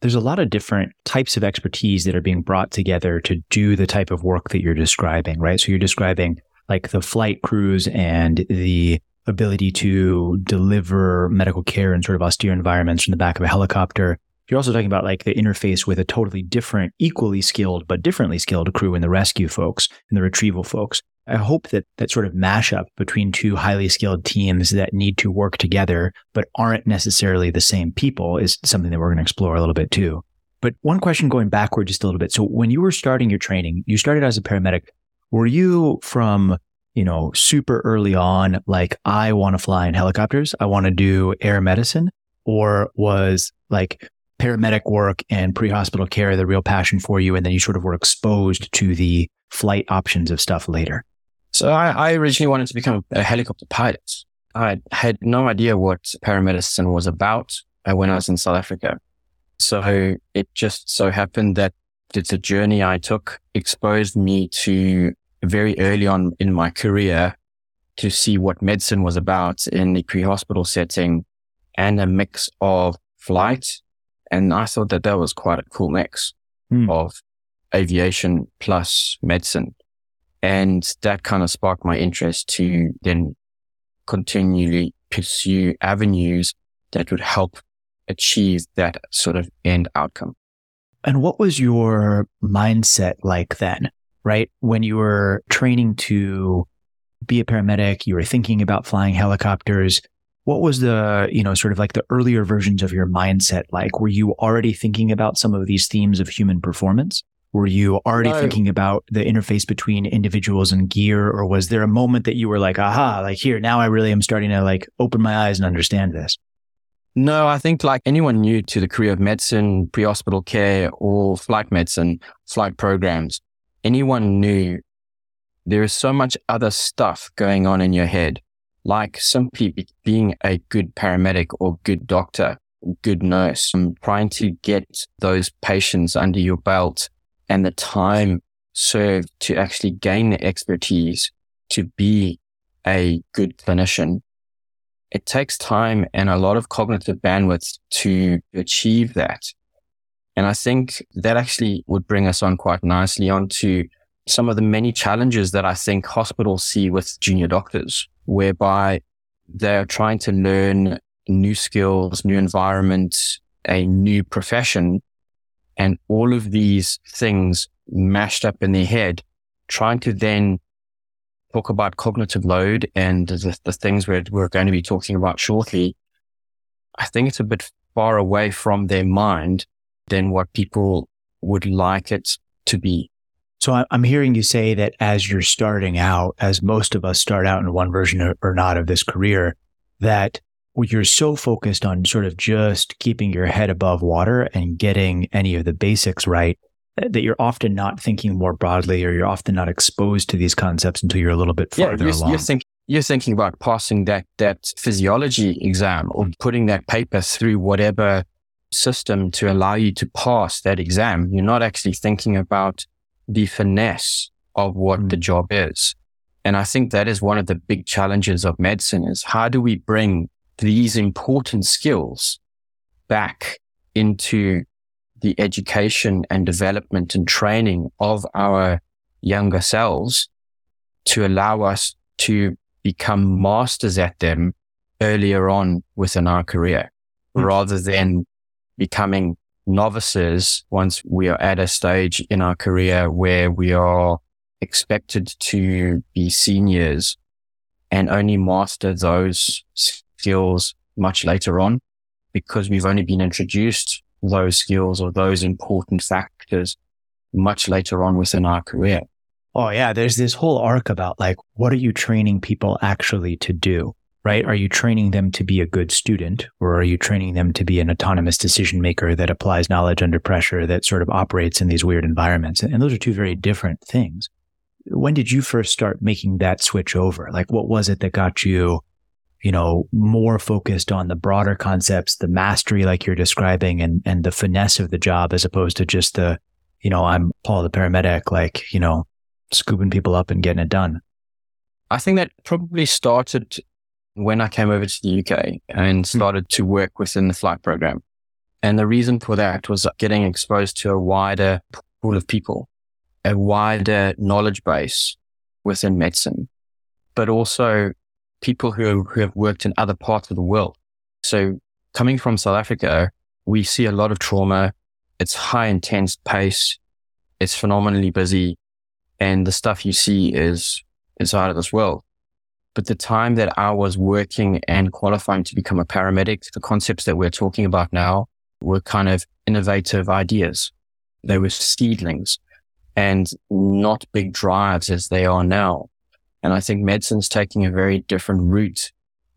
There's 0.00 0.14
a 0.14 0.20
lot 0.20 0.38
of 0.38 0.50
different 0.50 0.92
types 1.04 1.36
of 1.36 1.44
expertise 1.44 2.04
that 2.04 2.16
are 2.16 2.22
being 2.22 2.42
brought 2.42 2.70
together 2.70 3.20
to 3.20 3.36
do 3.50 3.76
the 3.76 3.86
type 3.86 4.10
of 4.10 4.24
work 4.24 4.48
that 4.48 4.62
you're 4.62 4.74
describing, 4.74 5.38
right? 5.38 5.60
So 5.60 5.68
you're 5.68 5.78
describing 5.78 6.40
like 6.68 6.88
the 6.88 7.02
flight 7.02 7.42
crews 7.42 7.86
and 7.88 8.44
the 8.48 9.00
ability 9.26 9.70
to 9.70 10.38
deliver 10.38 11.28
medical 11.28 11.62
care 11.62 11.94
in 11.94 12.02
sort 12.02 12.16
of 12.16 12.22
austere 12.22 12.52
environments 12.52 13.04
from 13.04 13.12
the 13.12 13.16
back 13.16 13.38
of 13.38 13.44
a 13.44 13.48
helicopter. 13.48 14.18
You're 14.48 14.58
also 14.58 14.72
talking 14.72 14.86
about 14.86 15.04
like 15.04 15.24
the 15.24 15.34
interface 15.34 15.86
with 15.86 15.98
a 15.98 16.04
totally 16.04 16.42
different, 16.42 16.92
equally 16.98 17.40
skilled, 17.40 17.86
but 17.86 18.02
differently 18.02 18.38
skilled 18.38 18.72
crew 18.74 18.94
in 18.94 19.02
the 19.02 19.08
rescue 19.08 19.48
folks 19.48 19.88
and 20.10 20.16
the 20.16 20.22
retrieval 20.22 20.64
folks. 20.64 21.02
I 21.26 21.36
hope 21.36 21.68
that 21.68 21.86
that 21.98 22.10
sort 22.10 22.26
of 22.26 22.32
mashup 22.32 22.86
between 22.96 23.30
two 23.30 23.54
highly 23.54 23.88
skilled 23.88 24.24
teams 24.24 24.70
that 24.70 24.92
need 24.92 25.18
to 25.18 25.30
work 25.30 25.56
together, 25.56 26.12
but 26.32 26.48
aren't 26.56 26.86
necessarily 26.86 27.50
the 27.50 27.60
same 27.60 27.92
people 27.92 28.38
is 28.38 28.58
something 28.64 28.90
that 28.90 28.98
we're 28.98 29.08
going 29.08 29.18
to 29.18 29.22
explore 29.22 29.54
a 29.54 29.60
little 29.60 29.74
bit 29.74 29.92
too. 29.92 30.24
But 30.60 30.74
one 30.82 31.00
question 31.00 31.28
going 31.28 31.48
backward 31.48 31.86
just 31.86 32.02
a 32.02 32.06
little 32.06 32.18
bit. 32.18 32.32
So 32.32 32.44
when 32.44 32.70
you 32.70 32.80
were 32.80 32.92
starting 32.92 33.30
your 33.30 33.38
training, 33.38 33.84
you 33.86 33.96
started 33.96 34.24
as 34.24 34.36
a 34.36 34.42
paramedic. 34.42 34.88
Were 35.30 35.46
you 35.46 36.00
from 36.02 36.58
you 36.94 37.04
know, 37.04 37.32
super 37.34 37.80
early 37.84 38.14
on, 38.14 38.62
like, 38.66 38.96
I 39.04 39.32
want 39.32 39.54
to 39.54 39.58
fly 39.58 39.88
in 39.88 39.94
helicopters. 39.94 40.54
I 40.60 40.66
want 40.66 40.84
to 40.84 40.90
do 40.90 41.34
air 41.40 41.60
medicine 41.60 42.10
or 42.44 42.90
was 42.94 43.52
like 43.70 44.08
paramedic 44.42 44.84
work 44.84 45.22
and 45.30 45.54
pre-hospital 45.54 46.06
care 46.06 46.36
the 46.36 46.46
real 46.46 46.62
passion 46.62 46.98
for 46.98 47.20
you? 47.20 47.36
And 47.36 47.44
then 47.44 47.52
you 47.52 47.60
sort 47.60 47.76
of 47.76 47.84
were 47.84 47.94
exposed 47.94 48.72
to 48.72 48.94
the 48.94 49.28
flight 49.50 49.86
options 49.88 50.30
of 50.30 50.40
stuff 50.40 50.68
later. 50.68 51.04
So 51.52 51.70
I, 51.70 51.90
I 51.90 52.12
originally 52.14 52.48
wanted 52.48 52.66
to 52.68 52.74
become 52.74 53.04
a 53.10 53.22
helicopter 53.22 53.66
pilot. 53.66 54.24
I 54.54 54.80
had 54.90 55.16
no 55.20 55.48
idea 55.48 55.76
what 55.76 56.02
paramedicine 56.24 56.92
was 56.92 57.06
about 57.06 57.48
uh, 57.84 57.94
when 57.94 58.10
I 58.10 58.16
was 58.16 58.28
in 58.28 58.36
South 58.36 58.56
Africa. 58.56 58.98
So 59.58 60.16
it 60.34 60.48
just 60.54 60.90
so 60.90 61.10
happened 61.10 61.56
that 61.56 61.72
it's 62.14 62.32
a 62.32 62.38
journey 62.38 62.82
I 62.82 62.98
took 62.98 63.40
exposed 63.54 64.16
me 64.16 64.48
to 64.48 65.12
very 65.44 65.78
early 65.78 66.06
on 66.06 66.32
in 66.38 66.52
my 66.52 66.70
career 66.70 67.36
to 67.96 68.10
see 68.10 68.38
what 68.38 68.62
medicine 68.62 69.02
was 69.02 69.16
about 69.16 69.66
in 69.68 69.92
the 69.92 70.02
pre-hospital 70.02 70.64
setting 70.64 71.24
and 71.76 72.00
a 72.00 72.06
mix 72.06 72.50
of 72.60 72.96
flight. 73.18 73.66
And 74.32 74.52
I 74.52 74.64
thought 74.64 74.88
that 74.88 75.04
that 75.04 75.18
was 75.18 75.32
quite 75.32 75.60
a 75.60 75.64
cool 75.70 75.90
mix 75.90 76.34
mm. 76.72 76.90
of 76.90 77.22
aviation 77.72 78.48
plus 78.58 79.16
medicine. 79.22 79.76
And 80.42 80.84
that 81.02 81.22
kind 81.22 81.44
of 81.44 81.50
sparked 81.50 81.84
my 81.84 81.96
interest 81.96 82.48
to 82.56 82.90
then 83.02 83.36
continually 84.06 84.94
pursue 85.10 85.74
avenues 85.80 86.54
that 86.90 87.12
would 87.12 87.20
help 87.20 87.58
achieve 88.08 88.64
that 88.74 88.96
sort 89.12 89.36
of 89.36 89.48
end 89.64 89.86
outcome. 89.94 90.34
And 91.04 91.22
what 91.22 91.38
was 91.38 91.60
your 91.60 92.26
mindset 92.42 93.14
like 93.22 93.58
then? 93.58 93.90
right? 94.24 94.50
When 94.60 94.82
you 94.82 94.96
were 94.96 95.42
training 95.48 95.96
to 95.96 96.66
be 97.24 97.40
a 97.40 97.44
paramedic, 97.44 98.06
you 98.06 98.14
were 98.14 98.24
thinking 98.24 98.62
about 98.62 98.86
flying 98.86 99.14
helicopters. 99.14 100.00
What 100.44 100.60
was 100.60 100.80
the, 100.80 101.28
you 101.30 101.42
know, 101.42 101.54
sort 101.54 101.72
of 101.72 101.78
like 101.78 101.92
the 101.92 102.04
earlier 102.10 102.44
versions 102.44 102.82
of 102.82 102.92
your 102.92 103.06
mindset 103.06 103.64
like? 103.70 104.00
Were 104.00 104.08
you 104.08 104.32
already 104.32 104.72
thinking 104.72 105.12
about 105.12 105.38
some 105.38 105.54
of 105.54 105.66
these 105.66 105.86
themes 105.86 106.18
of 106.20 106.28
human 106.28 106.60
performance? 106.60 107.22
Were 107.52 107.66
you 107.66 108.00
already 108.06 108.30
no. 108.30 108.40
thinking 108.40 108.66
about 108.66 109.04
the 109.10 109.24
interface 109.24 109.66
between 109.66 110.06
individuals 110.06 110.72
and 110.72 110.88
gear? 110.88 111.28
Or 111.28 111.46
was 111.46 111.68
there 111.68 111.82
a 111.82 111.88
moment 111.88 112.24
that 112.24 112.34
you 112.34 112.48
were 112.48 112.58
like, 112.58 112.78
aha, 112.78 113.20
like 113.20 113.38
here, 113.38 113.60
now 113.60 113.78
I 113.78 113.86
really 113.86 114.10
am 114.10 114.22
starting 114.22 114.50
to 114.50 114.62
like 114.62 114.88
open 114.98 115.20
my 115.20 115.36
eyes 115.36 115.58
and 115.58 115.66
understand 115.66 116.12
this? 116.12 116.38
No, 117.14 117.46
I 117.46 117.58
think 117.58 117.84
like 117.84 118.00
anyone 118.06 118.40
new 118.40 118.62
to 118.62 118.80
the 118.80 118.88
career 118.88 119.12
of 119.12 119.20
medicine, 119.20 119.86
pre-hospital 119.88 120.42
care 120.42 120.90
or 120.94 121.36
flight 121.36 121.70
medicine, 121.70 122.20
flight 122.46 122.78
programs, 122.78 123.42
anyone 123.84 124.40
new, 124.40 124.80
there 125.66 125.82
is 125.82 125.92
so 125.92 126.12
much 126.12 126.38
other 126.48 126.70
stuff 126.70 127.30
going 127.36 127.66
on 127.66 127.82
in 127.82 127.92
your 127.92 128.06
head, 128.06 128.40
like 128.84 129.18
simply 129.20 129.86
being 130.04 130.34
a 130.44 130.58
good 130.68 130.94
paramedic 130.94 131.48
or 131.60 131.78
good 131.84 132.06
doctor, 132.06 132.58
good 133.02 133.22
nurse, 133.22 133.72
and 133.74 133.96
trying 134.02 134.28
to 134.30 134.50
get 134.62 134.84
those 135.18 135.50
patients 135.62 136.16
under 136.16 136.40
your 136.40 136.56
belt 136.56 137.08
and 137.48 137.64
the 137.64 137.70
time 137.72 138.42
served 138.72 139.30
to 139.40 139.56
actually 139.56 139.90
gain 139.90 140.30
the 140.30 140.42
expertise 140.42 141.30
to 141.68 141.84
be 141.96 142.40
a 142.86 143.22
good 143.32 143.56
clinician. 143.58 144.22
It 145.10 145.26
takes 145.26 145.58
time 145.58 146.06
and 146.14 146.30
a 146.30 146.36
lot 146.36 146.56
of 146.56 146.68
cognitive 146.68 147.16
bandwidth 147.18 147.78
to 147.90 148.40
achieve 148.54 149.14
that. 149.14 149.42
And 150.34 150.46
I 150.46 150.54
think 150.54 151.04
that 151.14 151.36
actually 151.36 151.84
would 151.86 152.06
bring 152.06 152.26
us 152.26 152.42
on 152.42 152.56
quite 152.56 152.82
nicely 152.82 153.28
onto 153.28 153.84
some 154.26 154.48
of 154.48 154.56
the 154.56 154.62
many 154.62 154.92
challenges 154.92 155.50
that 155.50 155.64
I 155.64 155.74
think 155.74 156.06
hospitals 156.06 156.64
see 156.64 156.90
with 156.90 157.18
junior 157.20 157.48
doctors, 157.48 158.08
whereby 158.26 159.02
they're 159.48 159.84
trying 159.84 160.18
to 160.20 160.32
learn 160.32 160.98
new 161.28 161.54
skills, 161.54 162.24
new 162.24 162.38
environments, 162.38 163.40
a 163.68 163.86
new 163.86 164.24
profession, 164.24 165.02
and 165.76 165.98
all 166.08 166.32
of 166.32 166.50
these 166.50 166.98
things 167.08 167.68
mashed 167.90 168.44
up 168.44 168.62
in 168.62 168.72
their 168.72 168.86
head, 168.86 169.22
trying 169.68 169.98
to 170.00 170.12
then 170.12 170.58
talk 171.52 171.68
about 171.68 171.96
cognitive 171.96 172.44
load 172.44 172.90
and 172.94 173.28
the, 173.28 173.58
the 173.64 173.72
things 173.72 174.08
we're, 174.08 174.24
we're 174.30 174.48
going 174.48 174.66
to 174.66 174.72
be 174.72 174.82
talking 174.82 175.16
about 175.16 175.38
shortly. 175.38 175.96
I 176.98 177.06
think 177.06 177.28
it's 177.28 177.40
a 177.40 177.44
bit 177.44 177.70
far 177.94 178.16
away 178.16 178.50
from 178.50 178.86
their 178.86 179.04
mind 179.04 179.66
than 180.08 180.30
what 180.30 180.52
people 180.52 181.08
would 181.40 181.66
like 181.66 182.10
it 182.12 182.38
to 182.66 182.78
be. 182.78 183.10
So 183.62 183.84
I'm 183.92 184.02
hearing 184.02 184.34
you 184.34 184.42
say 184.42 184.74
that 184.74 184.96
as 184.98 185.30
you're 185.30 185.40
starting 185.40 185.96
out, 185.96 186.34
as 186.40 186.62
most 186.62 186.96
of 186.96 187.04
us 187.04 187.20
start 187.20 187.46
out 187.46 187.60
in 187.60 187.72
one 187.72 187.92
version 187.92 188.34
or 188.42 188.54
not 188.54 188.76
of 188.76 188.88
this 188.88 189.04
career, 189.04 189.54
that 190.00 190.40
you're 190.76 191.04
so 191.04 191.36
focused 191.36 191.86
on 191.86 192.04
sort 192.04 192.24
of 192.24 192.36
just 192.36 192.98
keeping 192.98 193.32
your 193.32 193.46
head 193.46 193.70
above 193.70 194.02
water 194.02 194.48
and 194.52 194.78
getting 194.78 195.28
any 195.32 195.54
of 195.54 195.64
the 195.64 195.72
basics 195.72 196.26
right 196.26 196.58
that 196.96 197.22
you're 197.22 197.36
often 197.38 197.72
not 197.72 198.00
thinking 198.00 198.36
more 198.36 198.52
broadly 198.52 199.04
or 199.04 199.12
you're 199.12 199.26
often 199.26 199.54
not 199.54 199.68
exposed 199.68 200.28
to 200.30 200.36
these 200.36 200.56
concepts 200.56 201.00
until 201.00 201.20
you're 201.20 201.30
a 201.30 201.36
little 201.36 201.54
bit 201.54 201.72
farther 201.72 201.92
yeah, 201.98 202.10
you're, 202.10 202.16
along. 202.16 202.30
You're, 202.30 202.38
think, 202.40 202.64
you're 202.88 203.00
thinking 203.00 203.32
about 203.32 203.60
passing 203.60 204.06
that, 204.06 204.26
that 204.38 204.72
physiology 204.76 205.56
exam 205.60 206.10
or 206.16 206.26
putting 206.40 206.66
that 206.66 206.88
paper 206.88 207.20
through 207.20 207.60
whatever 207.60 208.24
system 208.72 209.30
to 209.30 209.52
allow 209.52 209.74
you 209.74 209.92
to 209.92 210.06
pass 210.16 210.62
that 210.62 210.80
exam. 210.80 211.28
You're 211.32 211.44
not 211.44 211.62
actually 211.62 211.92
thinking 211.92 212.36
about 212.36 212.86
the 213.32 213.46
finesse 213.46 214.30
of 214.54 214.74
what 214.74 215.00
mm. 215.00 215.10
the 215.10 215.16
job 215.16 215.46
is. 215.50 215.94
And 216.44 216.56
I 216.56 216.64
think 216.64 216.90
that 216.90 217.08
is 217.08 217.22
one 217.22 217.38
of 217.38 217.46
the 217.46 217.54
big 217.54 217.86
challenges 217.86 218.44
of 218.44 218.58
medicine 218.58 219.04
is 219.04 219.22
how 219.22 219.48
do 219.48 219.60
we 219.60 219.76
bring 219.76 220.28
these 220.58 220.96
important 220.96 221.66
skills 221.66 222.40
back 223.08 223.58
into 223.94 224.64
the 225.20 225.38
education 225.38 226.24
and 226.30 226.44
development 226.44 227.14
and 227.14 227.26
training 227.28 227.90
of 228.00 228.26
our 228.34 228.80
younger 229.20 229.60
selves 229.60 230.28
to 231.04 231.24
allow 231.24 231.62
us 231.62 231.94
to 232.18 232.56
become 232.82 233.40
masters 233.40 233.98
at 233.98 234.18
them 234.18 234.52
earlier 235.00 235.48
on 235.48 235.82
within 235.94 236.26
our 236.26 236.42
career 236.42 236.90
mm. 237.36 237.44
rather 237.44 237.78
than 237.78 238.26
becoming 238.76 239.36
novices 239.66 240.64
once 240.70 241.02
we 241.04 241.28
are 241.28 241.40
at 241.40 241.58
a 241.58 241.66
stage 241.66 242.20
in 242.30 242.42
our 242.42 242.56
career 242.56 243.10
where 243.10 243.50
we 243.50 243.72
are 243.72 244.18
expected 244.60 245.34
to 245.38 246.02
be 246.14 246.30
seniors 246.30 247.16
and 247.90 248.08
only 248.08 248.36
master 248.36 248.94
those 248.94 249.64
skills 249.74 250.74
much 250.96 251.24
later 251.24 251.60
on 251.60 251.80
because 252.32 252.70
we've 252.70 252.86
only 252.86 253.02
been 253.02 253.20
introduced 253.20 254.02
those 254.22 254.56
skills 254.56 255.00
or 255.00 255.10
those 255.10 255.42
important 255.42 256.02
factors 256.02 256.76
much 257.34 257.68
later 257.68 258.04
on 258.04 258.16
within 258.16 258.46
our 258.46 258.62
career. 258.62 259.00
Oh 259.54 259.68
yeah, 259.68 259.92
there's 259.92 260.16
this 260.16 260.34
whole 260.34 260.58
arc 260.58 260.88
about 260.88 261.20
like 261.20 261.36
what 261.54 261.72
are 261.72 261.76
you 261.76 261.92
training 261.92 262.40
people 262.40 262.78
actually 262.82 263.36
to 263.38 263.52
do? 263.52 263.94
Right? 264.24 264.44
Are 264.44 264.54
you 264.54 264.68
training 264.68 265.10
them 265.10 265.32
to 265.32 265.42
be 265.42 265.60
a 265.60 265.66
good 265.66 265.90
student 265.90 266.46
or 266.60 266.76
are 266.76 266.84
you 266.84 266.96
training 266.96 267.34
them 267.34 267.52
to 267.54 267.64
be 267.64 267.80
an 267.80 267.90
autonomous 267.90 268.38
decision 268.38 268.80
maker 268.80 269.16
that 269.16 269.30
applies 269.30 269.68
knowledge 269.68 270.00
under 270.00 270.20
pressure 270.20 270.64
that 270.64 270.84
sort 270.84 271.02
of 271.02 271.10
operates 271.10 271.60
in 271.60 271.66
these 271.66 271.84
weird 271.84 272.04
environments? 272.04 272.62
And 272.62 272.80
those 272.80 272.92
are 272.92 272.98
two 272.98 273.12
very 273.12 273.34
different 273.34 273.80
things. 273.80 274.28
When 274.86 275.14
did 275.14 275.32
you 275.32 275.42
first 275.42 275.72
start 275.72 276.02
making 276.02 276.38
that 276.38 276.62
switch 276.62 276.94
over? 276.94 277.30
Like 277.32 277.50
what 277.50 277.68
was 277.68 277.88
it 277.88 277.98
that 278.00 278.12
got 278.12 278.44
you 278.44 278.80
you 279.42 279.50
know, 279.50 279.88
more 279.92 280.38
focused 280.38 280.92
on 280.92 281.08
the 281.08 281.16
broader 281.16 281.56
concepts, 281.56 282.16
the 282.16 282.28
mastery 282.28 282.84
like 282.84 283.04
you're 283.04 283.16
describing 283.16 283.82
and, 283.82 284.00
and 284.06 284.22
the 284.22 284.30
finesse 284.30 284.78
of 284.78 284.90
the 284.90 284.98
job 284.98 285.32
as 285.32 285.44
opposed 285.44 285.76
to 285.76 285.84
just 285.84 286.14
the, 286.14 286.38
you 286.80 286.90
know, 286.90 287.04
I'm 287.04 287.32
Paul 287.44 287.64
the 287.64 287.70
paramedic, 287.70 288.30
like, 288.30 288.72
you 288.72 288.78
know, 288.78 289.04
scooping 289.52 289.90
people 289.90 290.14
up 290.14 290.30
and 290.30 290.42
getting 290.42 290.62
it 290.62 290.68
done? 290.68 291.00
I 291.90 291.98
think 291.98 292.16
that 292.16 292.30
probably 292.44 292.86
started 292.86 293.56
when 294.14 294.40
I 294.40 294.48
came 294.48 294.70
over 294.70 294.86
to 294.86 295.00
the 295.02 295.20
UK 295.20 295.60
and 295.68 295.98
hmm. 295.98 296.02
started 296.18 296.48
to 296.50 296.64
work 296.64 296.98
within 296.98 297.28
the 297.28 297.34
flight 297.34 297.62
program. 297.62 298.02
And 298.62 298.78
the 298.78 298.86
reason 298.86 299.18
for 299.18 299.34
that 299.36 299.68
was 299.68 299.86
getting 299.98 300.22
exposed 300.22 300.76
to 300.78 300.90
a 300.90 300.98
wider 300.98 301.60
pool 302.00 302.16
of 302.16 302.26
people, 302.26 302.68
a 303.24 303.36
wider 303.36 304.14
knowledge 304.18 304.62
base 304.62 305.16
within 305.64 305.98
medicine, 305.98 306.48
but 307.14 307.28
also 307.28 307.92
people 308.40 308.72
who, 308.72 309.02
who 309.04 309.20
have 309.20 309.34
worked 309.34 309.66
in 309.66 309.74
other 309.76 309.94
parts 309.94 310.30
of 310.30 310.36
the 310.36 310.42
world. 310.42 310.76
So 311.24 311.60
coming 311.92 312.18
from 312.18 312.36
South 312.36 312.56
Africa, 312.56 313.10
we 313.46 313.64
see 313.64 313.86
a 313.86 313.92
lot 313.92 314.12
of 314.12 314.20
trauma. 314.20 314.72
It's 315.18 315.34
high 315.34 315.66
intense 315.66 316.16
pace. 316.24 316.78
It's 317.40 317.56
phenomenally 317.56 318.10
busy 318.10 318.56
and 319.22 319.46
the 319.46 319.52
stuff 319.52 319.86
you 319.86 319.92
see 319.92 320.34
is, 320.34 320.82
is 321.20 321.32
out 321.32 321.50
of 321.50 321.54
this 321.54 321.72
world. 321.72 322.02
But 322.74 322.86
the 322.86 322.94
time 322.94 323.34
that 323.34 323.56
I 323.58 323.70
was 323.70 323.98
working 323.98 324.60
and 324.66 324.92
qualifying 324.92 325.44
to 325.44 325.54
become 325.54 325.78
a 325.78 325.84
paramedic, 325.84 326.50
the 326.52 326.60
concepts 326.60 327.04
that 327.04 327.16
we're 327.16 327.30
talking 327.30 327.64
about 327.64 327.92
now 327.92 328.28
were 328.62 328.80
kind 328.80 329.08
of 329.08 329.26
innovative 329.46 330.08
ideas. 330.08 330.72
They 331.22 331.38
were 331.38 331.50
seedlings 331.50 332.38
and 332.96 333.28
not 333.50 334.04
big 334.12 334.32
drives 334.32 334.90
as 334.90 335.08
they 335.08 335.26
are 335.26 335.44
now. 335.44 335.90
And 336.42 336.52
I 336.52 336.60
think 336.60 336.82
medicine's 336.82 337.28
taking 337.28 337.66
a 337.66 337.70
very 337.70 338.00
different 338.00 338.42
route 338.42 338.90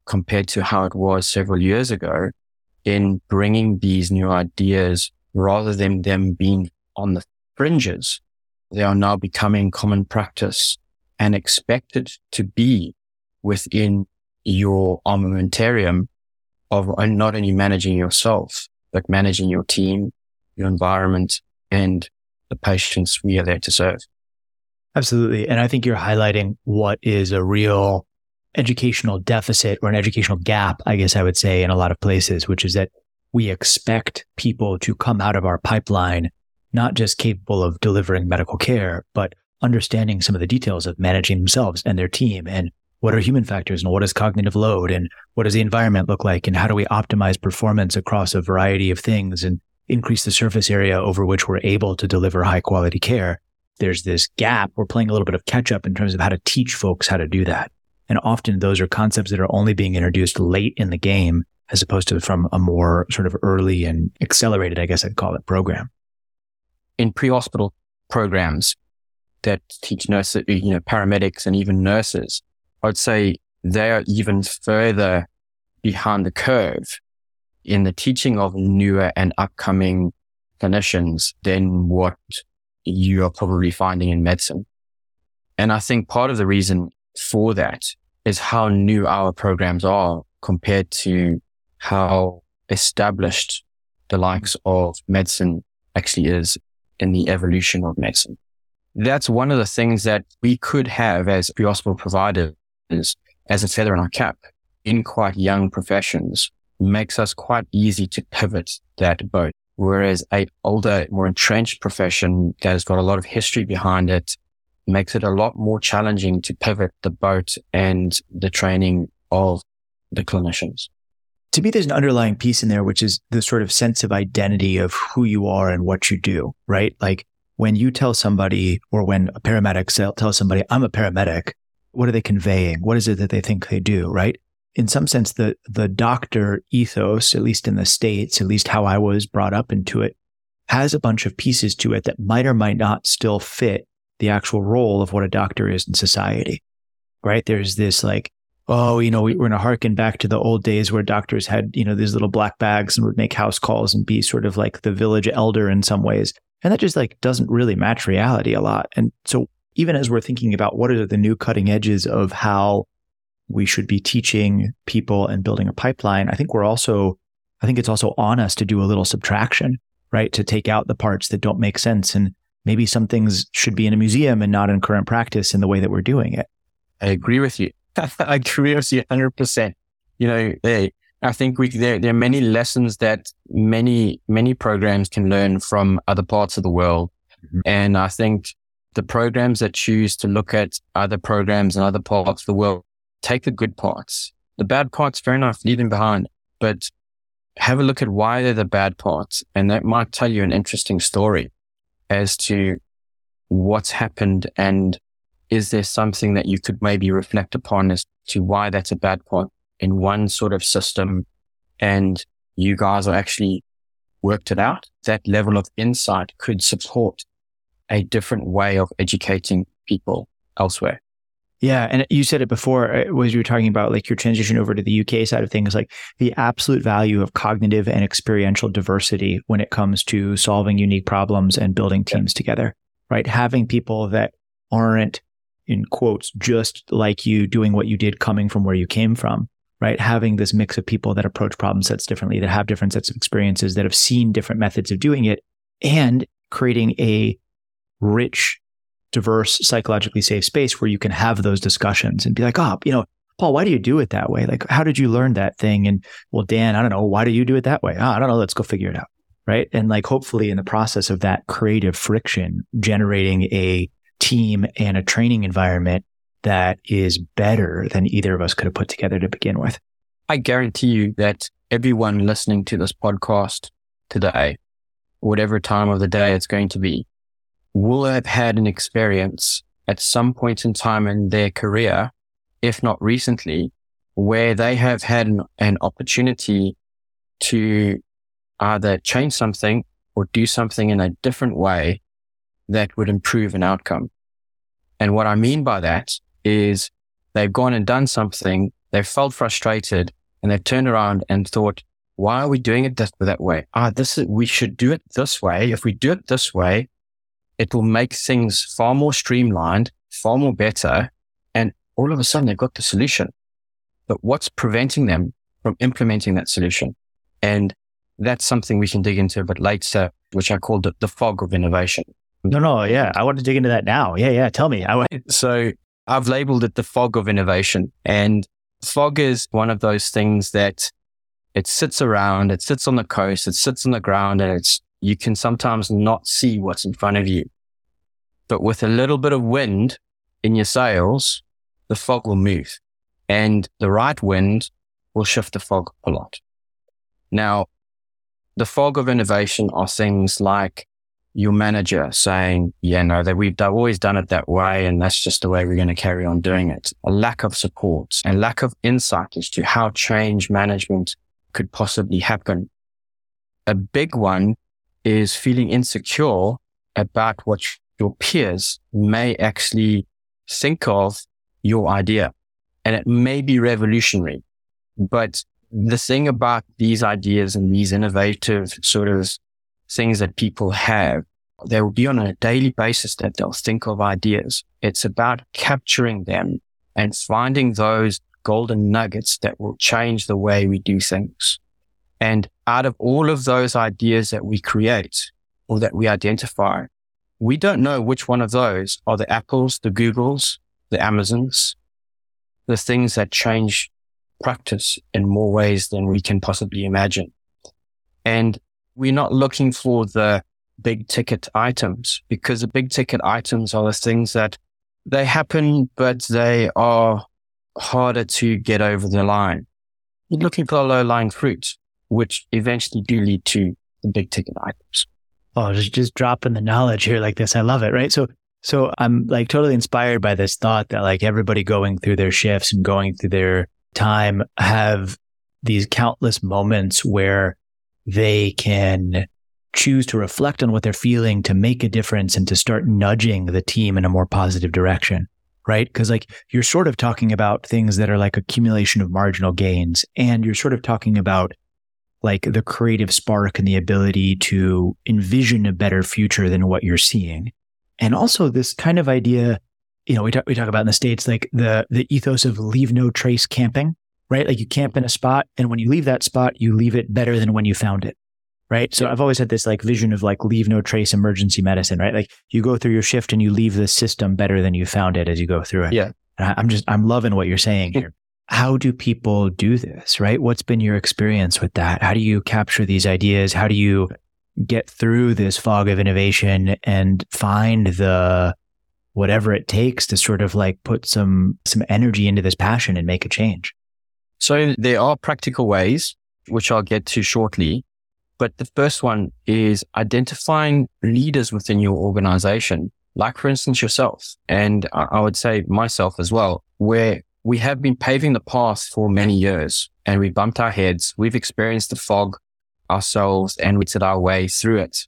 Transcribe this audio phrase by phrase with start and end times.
[0.05, 2.31] compared to how it was several years ago
[2.83, 7.23] in bringing these new ideas rather than them being on the
[7.55, 8.21] fringes
[8.71, 10.77] they are now becoming common practice
[11.19, 12.95] and expected to be
[13.45, 14.07] within
[14.43, 16.07] your armamentarium
[16.71, 20.11] of not only managing yourself, but managing your team,
[20.55, 22.09] your environment, and
[22.49, 23.99] the patients we are there to serve.
[24.95, 25.47] Absolutely.
[25.47, 28.07] And I think you're highlighting what is a real
[28.57, 31.99] educational deficit or an educational gap, I guess I would say, in a lot of
[31.99, 32.89] places, which is that
[33.31, 36.31] we expect people to come out of our pipeline
[36.73, 41.37] not just capable of delivering medical care, but understanding some of the details of managing
[41.37, 45.09] themselves and their team and what are human factors and what is cognitive load and
[45.33, 48.91] what does the environment look like and how do we optimize performance across a variety
[48.91, 52.99] of things and increase the surface area over which we're able to deliver high quality
[52.99, 53.39] care.
[53.79, 54.71] There's this gap.
[54.75, 57.07] We're playing a little bit of catch up in terms of how to teach folks
[57.07, 57.71] how to do that.
[58.07, 61.81] And often those are concepts that are only being introduced late in the game as
[61.81, 65.45] opposed to from a more sort of early and accelerated, I guess I'd call it
[65.45, 65.89] program
[66.97, 67.73] in pre-hospital
[68.09, 68.75] programs
[69.43, 72.41] that teach nurses, you know, paramedics and even nurses,
[72.85, 75.27] I would say they're even further
[75.81, 76.99] behind the curve
[77.63, 80.13] in the teaching of newer and upcoming
[80.61, 82.15] clinicians than what
[82.83, 84.67] you are probably finding in medicine.
[85.57, 87.81] And I think part of the reason for that
[88.23, 91.41] is how new our programs are compared to
[91.79, 93.63] how established
[94.09, 95.63] the likes of medicine
[95.95, 96.55] actually is
[96.99, 98.37] in the evolution of medicine.
[98.93, 102.53] That's one of the things that we could have as pre-hospital providers
[102.89, 104.37] as a feather in our cap
[104.83, 109.51] in quite young professions makes us quite easy to pivot that boat.
[109.77, 114.37] Whereas a older, more entrenched profession that has got a lot of history behind it
[114.87, 119.61] makes it a lot more challenging to pivot the boat and the training of
[120.11, 120.87] the clinicians
[121.55, 124.11] to me, there's an underlying piece in there, which is the sort of sense of
[124.11, 126.93] identity of who you are and what you do, right?
[126.99, 127.25] Like
[127.55, 131.53] when you tell somebody or when a paramedic tells somebody, I'm a paramedic,
[131.95, 132.79] what are they conveying?
[132.81, 134.39] What is it that they think they do, right?
[134.75, 138.85] In some sense, the, the doctor ethos, at least in the States, at least how
[138.85, 140.17] I was brought up into it,
[140.67, 143.87] has a bunch of pieces to it that might or might not still fit
[144.19, 146.61] the actual role of what a doctor is in society,
[147.23, 147.45] right?
[147.45, 148.31] There's this like
[148.67, 151.47] oh, you know, we, are going to harken back to the old days where doctors
[151.47, 154.45] had, you know, these little black bags and would make house calls and be sort
[154.45, 156.33] of like the village elder in some ways.
[156.63, 158.87] And that just like doesn't really match reality a lot.
[158.95, 162.87] And so even as we're thinking about what are the new cutting edges of how
[163.47, 167.19] we should be teaching people and building a pipeline, I think we're also,
[167.61, 169.77] I think it's also on us to do a little subtraction,
[170.11, 170.31] right?
[170.33, 172.15] To take out the parts that don't make sense.
[172.15, 175.61] And maybe some things should be in a museum and not in current practice in
[175.61, 176.47] the way that we're doing it.
[177.01, 177.71] I agree with you.
[177.97, 179.73] I agree with you 100%.
[180.17, 185.09] You know, they, I think we, there, there are many lessons that many, many programs
[185.09, 187.11] can learn from other parts of the world.
[187.45, 187.59] Mm-hmm.
[187.65, 188.55] And I think
[188.95, 192.83] the programs that choose to look at other programs and other parts of the world,
[193.21, 194.33] take the good parts.
[194.57, 196.27] The bad parts, fair enough, leave them behind,
[196.59, 196.89] but
[197.57, 199.43] have a look at why they're the bad parts.
[199.53, 201.51] And that might tell you an interesting story
[202.09, 202.77] as to
[203.49, 204.99] what's happened and
[205.49, 209.23] is there something that you could maybe reflect upon as to why that's a bad
[209.25, 209.49] part
[209.79, 211.25] in one sort of system
[211.79, 212.25] and
[212.55, 213.63] you guys are actually
[214.21, 214.89] worked it out?
[215.03, 217.25] That level of insight could support
[217.89, 220.27] a different way of educating people
[220.57, 221.01] elsewhere.
[221.61, 221.87] Yeah.
[221.89, 224.75] And you said it before, uh, was you were talking about like your transition over
[224.75, 229.39] to the UK side of things, like the absolute value of cognitive and experiential diversity
[229.47, 232.37] when it comes to solving unique problems and building teams yeah.
[232.37, 232.75] together,
[233.09, 233.25] right?
[233.25, 234.33] Having people that
[234.71, 235.21] aren't
[235.67, 239.49] in quotes, just like you doing what you did coming from where you came from,
[239.81, 239.99] right?
[239.99, 243.15] Having this mix of people that approach problem sets differently, that have different sets of
[243.15, 245.39] experiences, that have seen different methods of doing it,
[245.81, 247.37] and creating a
[247.99, 248.59] rich,
[249.11, 252.91] diverse, psychologically safe space where you can have those discussions and be like, oh, you
[252.91, 253.05] know,
[253.37, 254.45] Paul, why do you do it that way?
[254.45, 255.87] Like, how did you learn that thing?
[255.87, 257.03] And well, Dan, I don't know.
[257.03, 257.95] Why do you do it that way?
[257.97, 258.35] Oh, I don't know.
[258.35, 259.07] Let's go figure it out.
[259.47, 259.67] Right.
[259.73, 265.03] And like, hopefully, in the process of that creative friction, generating a team and a
[265.03, 266.03] training environment
[266.41, 269.79] that is better than either of us could have put together to begin with.
[270.29, 273.69] I guarantee you that everyone listening to this podcast
[274.09, 274.57] today,
[275.19, 277.05] whatever time of the day it's going to be,
[277.75, 282.09] will have had an experience at some point in time in their career,
[282.61, 283.69] if not recently,
[284.13, 286.77] where they have had an, an opportunity
[287.41, 288.01] to
[288.61, 289.83] either change something
[290.15, 292.01] or do something in a different way
[292.69, 294.09] that would improve an outcome.
[294.97, 296.13] And what I mean by that
[296.45, 296.89] is
[297.33, 301.83] they've gone and done something, they've felt frustrated and they've turned around and thought,
[302.15, 303.67] why are we doing it this, that way?
[303.73, 305.73] Ah, this is, we should do it this way.
[305.73, 306.87] If we do it this way,
[307.57, 311.11] it will make things far more streamlined, far more better.
[311.53, 313.33] And all of a sudden they've got the solution.
[314.07, 315.33] But what's preventing them
[315.63, 316.95] from implementing that solution?
[317.41, 317.73] And
[318.19, 321.43] that's something we can dig into a bit later, which I call the, the fog
[321.43, 322.03] of innovation.
[322.43, 323.11] No, no, yeah.
[323.15, 324.15] I want to dig into that now.
[324.15, 324.49] Yeah, yeah.
[324.49, 324.85] Tell me.
[324.85, 325.71] I So
[326.07, 327.91] I've labeled it the fog of innovation.
[328.05, 328.47] And
[328.83, 330.91] fog is one of those things that
[331.55, 334.81] it sits around, it sits on the coast, it sits on the ground, and it's
[335.01, 337.49] you can sometimes not see what's in front of you.
[338.47, 339.99] But with a little bit of wind
[340.43, 341.43] in your sails,
[341.87, 342.79] the fog will move.
[343.27, 344.69] And the right wind
[345.13, 346.39] will shift the fog a lot.
[347.31, 347.67] Now,
[348.55, 350.87] the fog of innovation are things like
[351.33, 354.85] your manager saying, yeah, no, that we've always done it that way.
[354.85, 356.93] And that's just the way we're going to carry on doing it.
[357.03, 361.17] A lack of support and lack of insight as to how change management
[361.51, 362.69] could possibly happen.
[363.67, 364.55] A big one
[365.05, 366.53] is feeling insecure
[366.95, 367.61] about what
[367.99, 370.05] your peers may actually
[370.49, 371.21] think of
[371.63, 372.33] your idea.
[372.83, 374.43] And it may be revolutionary,
[374.97, 379.29] but the thing about these ideas and these innovative sort of
[379.89, 381.23] things that people have.
[381.67, 384.63] They will be on a daily basis that they'll think of ideas.
[384.81, 386.61] It's about capturing them
[386.95, 391.59] and finding those golden nuggets that will change the way we do things.
[392.25, 395.31] And out of all of those ideas that we create
[395.67, 396.87] or that we identify,
[397.37, 400.57] we don't know which one of those are the Apples, the Googles,
[400.89, 401.75] the Amazons,
[402.65, 403.91] the things that change
[404.41, 407.31] practice in more ways than we can possibly imagine.
[408.25, 408.57] And
[408.95, 410.43] we're not looking for the
[410.81, 414.57] big ticket items because the big ticket items are the things that
[415.05, 417.23] they happen, but they are
[417.77, 419.67] harder to get over the line.
[420.29, 421.77] You're looking for the low lying fruits,
[422.09, 425.07] which eventually do lead to the big ticket items.
[425.55, 427.55] Oh, just, just dropping the knowledge here like this.
[427.55, 427.93] I love it.
[427.93, 428.11] Right.
[428.11, 428.27] So,
[428.61, 432.73] so I'm like totally inspired by this thought that like everybody going through their shifts
[432.73, 435.17] and going through their time have
[435.63, 437.57] these countless moments where
[438.05, 439.27] they can
[439.73, 443.45] choose to reflect on what they're feeling to make a difference and to start nudging
[443.47, 445.27] the team in a more positive direction.
[445.67, 445.91] Right.
[445.93, 450.05] Cause like you're sort of talking about things that are like accumulation of marginal gains
[450.15, 451.53] and you're sort of talking about
[452.25, 456.97] like the creative spark and the ability to envision a better future than what you're
[456.97, 457.53] seeing.
[457.99, 459.59] And also this kind of idea,
[460.07, 462.57] you know, we talk, we talk about in the States, like the, the ethos of
[462.57, 463.95] leave no trace camping,
[464.29, 464.47] right?
[464.47, 467.13] Like you camp in a spot and when you leave that spot, you leave it
[467.13, 468.17] better than when you found it.
[468.71, 468.93] Right.
[468.95, 472.15] So I've always had this like vision of like leave no trace emergency medicine, right?
[472.15, 475.15] Like you go through your shift and you leave the system better than you found
[475.15, 475.93] it as you go through it.
[475.93, 476.11] Yeah.
[476.39, 478.13] And I'm just, I'm loving what you're saying here.
[478.47, 480.41] How do people do this, right?
[480.41, 482.01] What's been your experience with that?
[482.03, 483.53] How do you capture these ideas?
[483.53, 484.09] How do you
[484.65, 488.55] get through this fog of innovation and find the
[489.13, 493.07] whatever it takes to sort of like put some some energy into this passion and
[493.07, 493.73] make a change?
[494.37, 496.15] So there are practical ways,
[496.49, 497.83] which I'll get to shortly.
[498.37, 504.87] But the first one is identifying leaders within your organization like for instance yourself, and
[504.93, 509.35] I would say myself as well, where we have been paving the path for many
[509.35, 511.13] years and we bumped our heads.
[511.15, 512.37] We've experienced the fog
[512.89, 515.05] ourselves and we did our way through it.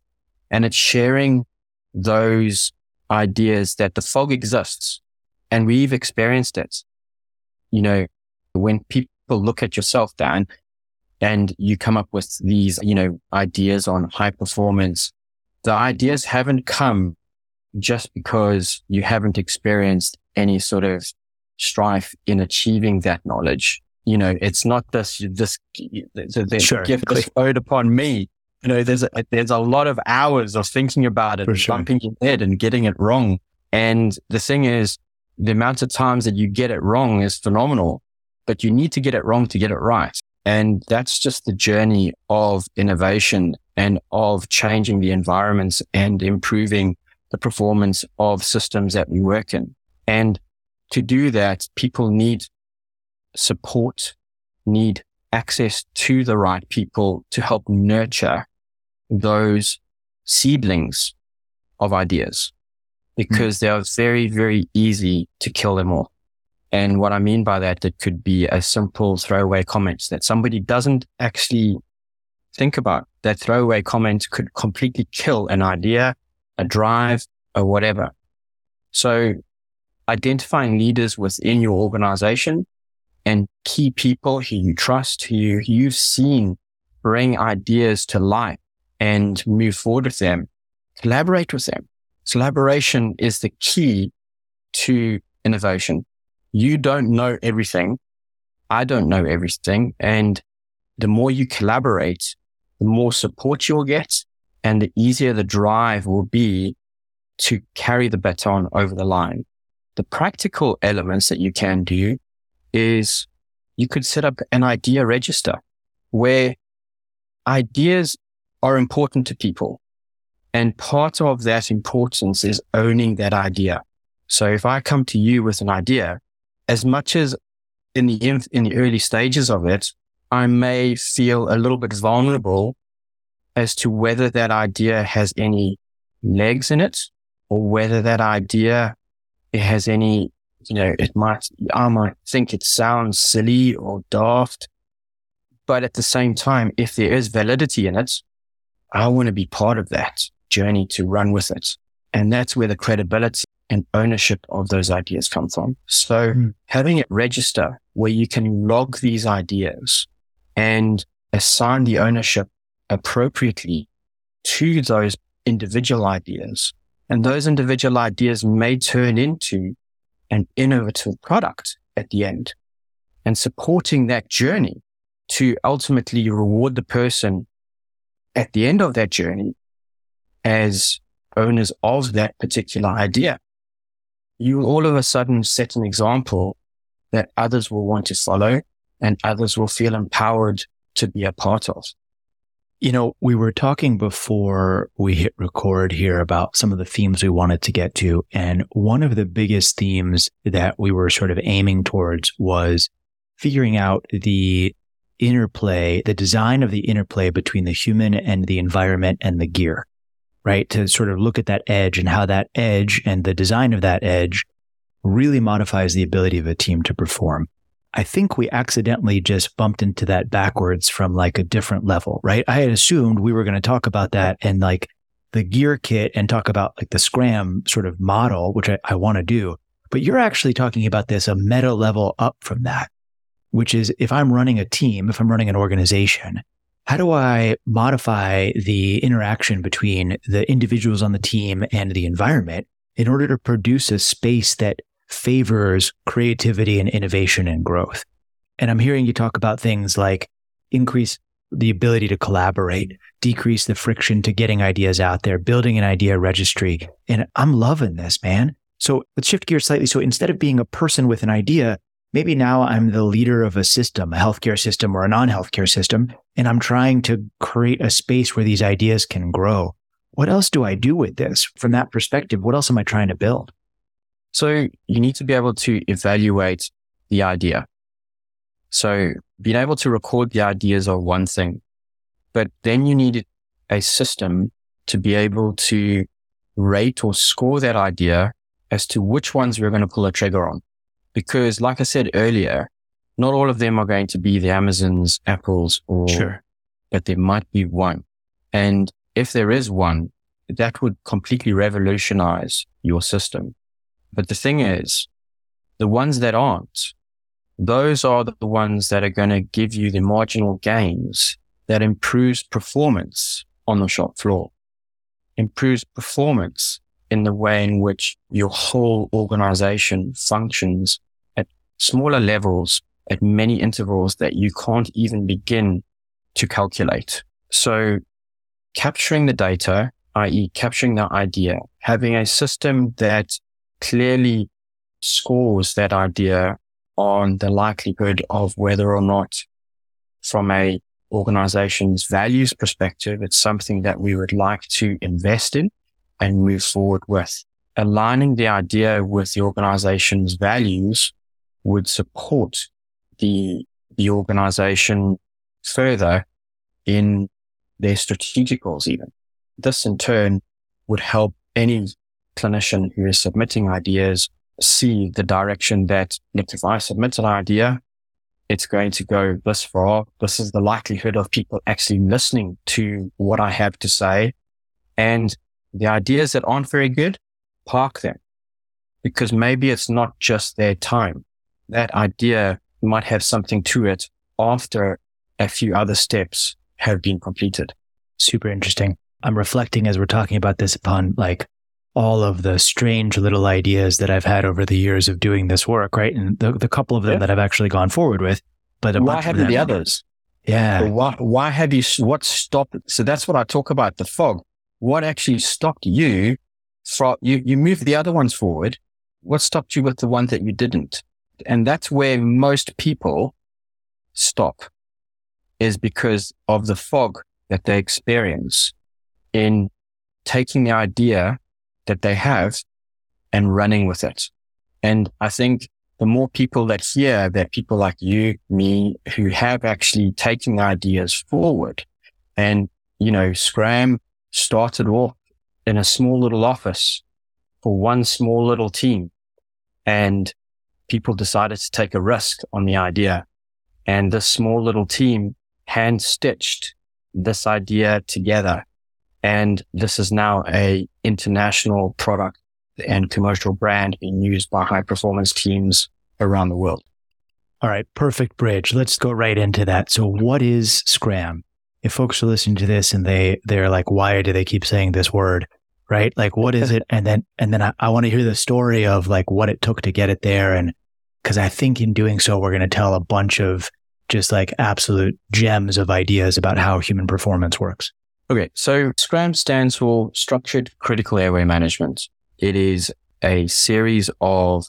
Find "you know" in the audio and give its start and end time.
7.72-8.06, 12.84-13.20, 24.06-24.38, 28.64-28.84, 140.70-140.96, 192.80-193.16, 433.00-433.34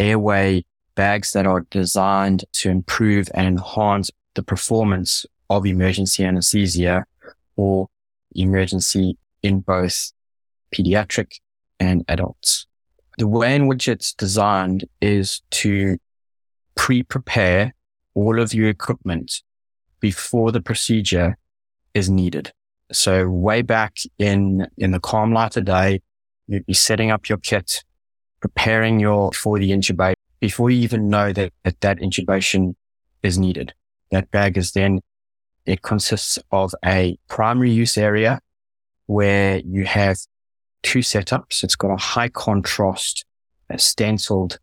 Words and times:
airway 0.00 0.64
bags 0.96 1.30
that 1.32 1.46
are 1.46 1.60
designed 1.70 2.44
to 2.54 2.68
improve 2.68 3.28
and 3.32 3.46
enhance 3.46 4.10
the 4.34 4.42
performance 4.42 5.24
of 5.48 5.66
emergency 5.66 6.24
anesthesia 6.24 7.04
or 7.54 7.88
emergency 8.34 9.16
in 9.40 9.60
both 9.60 10.12
pediatric 10.74 11.38
and 11.78 12.04
adults. 12.08 12.66
The 13.18 13.28
way 13.28 13.54
in 13.54 13.68
which 13.68 13.86
it's 13.86 14.12
designed 14.12 14.84
is 15.00 15.42
to 15.52 15.98
pre-prepare 16.74 17.72
all 18.14 18.40
of 18.40 18.52
your 18.52 18.68
equipment 18.68 19.42
before 20.00 20.50
the 20.50 20.60
procedure 20.60 21.38
is 21.94 22.10
needed. 22.10 22.52
So 22.92 23.28
way 23.28 23.62
back 23.62 23.96
in, 24.18 24.66
in 24.78 24.92
the 24.92 25.00
calm 25.00 25.32
light 25.32 25.56
of 25.56 25.64
day, 25.64 26.02
you'd 26.46 26.66
be 26.66 26.74
setting 26.74 27.10
up 27.10 27.28
your 27.28 27.38
kit, 27.38 27.84
preparing 28.40 29.00
your, 29.00 29.32
for 29.32 29.58
the 29.58 29.70
intubate 29.70 30.14
before 30.40 30.70
you 30.70 30.80
even 30.80 31.08
know 31.08 31.32
that, 31.32 31.52
that 31.64 31.80
that 31.80 31.98
intubation 31.98 32.74
is 33.22 33.38
needed. 33.38 33.72
That 34.10 34.30
bag 34.30 34.56
is 34.56 34.72
then, 34.72 35.00
it 35.64 35.82
consists 35.82 36.38
of 36.52 36.72
a 36.84 37.18
primary 37.28 37.72
use 37.72 37.98
area 37.98 38.40
where 39.06 39.58
you 39.58 39.84
have 39.84 40.18
two 40.82 41.00
setups. 41.00 41.64
It's 41.64 41.74
got 41.74 41.90
a 41.90 41.96
high 41.96 42.28
contrast 42.28 43.24
a 43.68 43.78
stenciled 43.78 44.58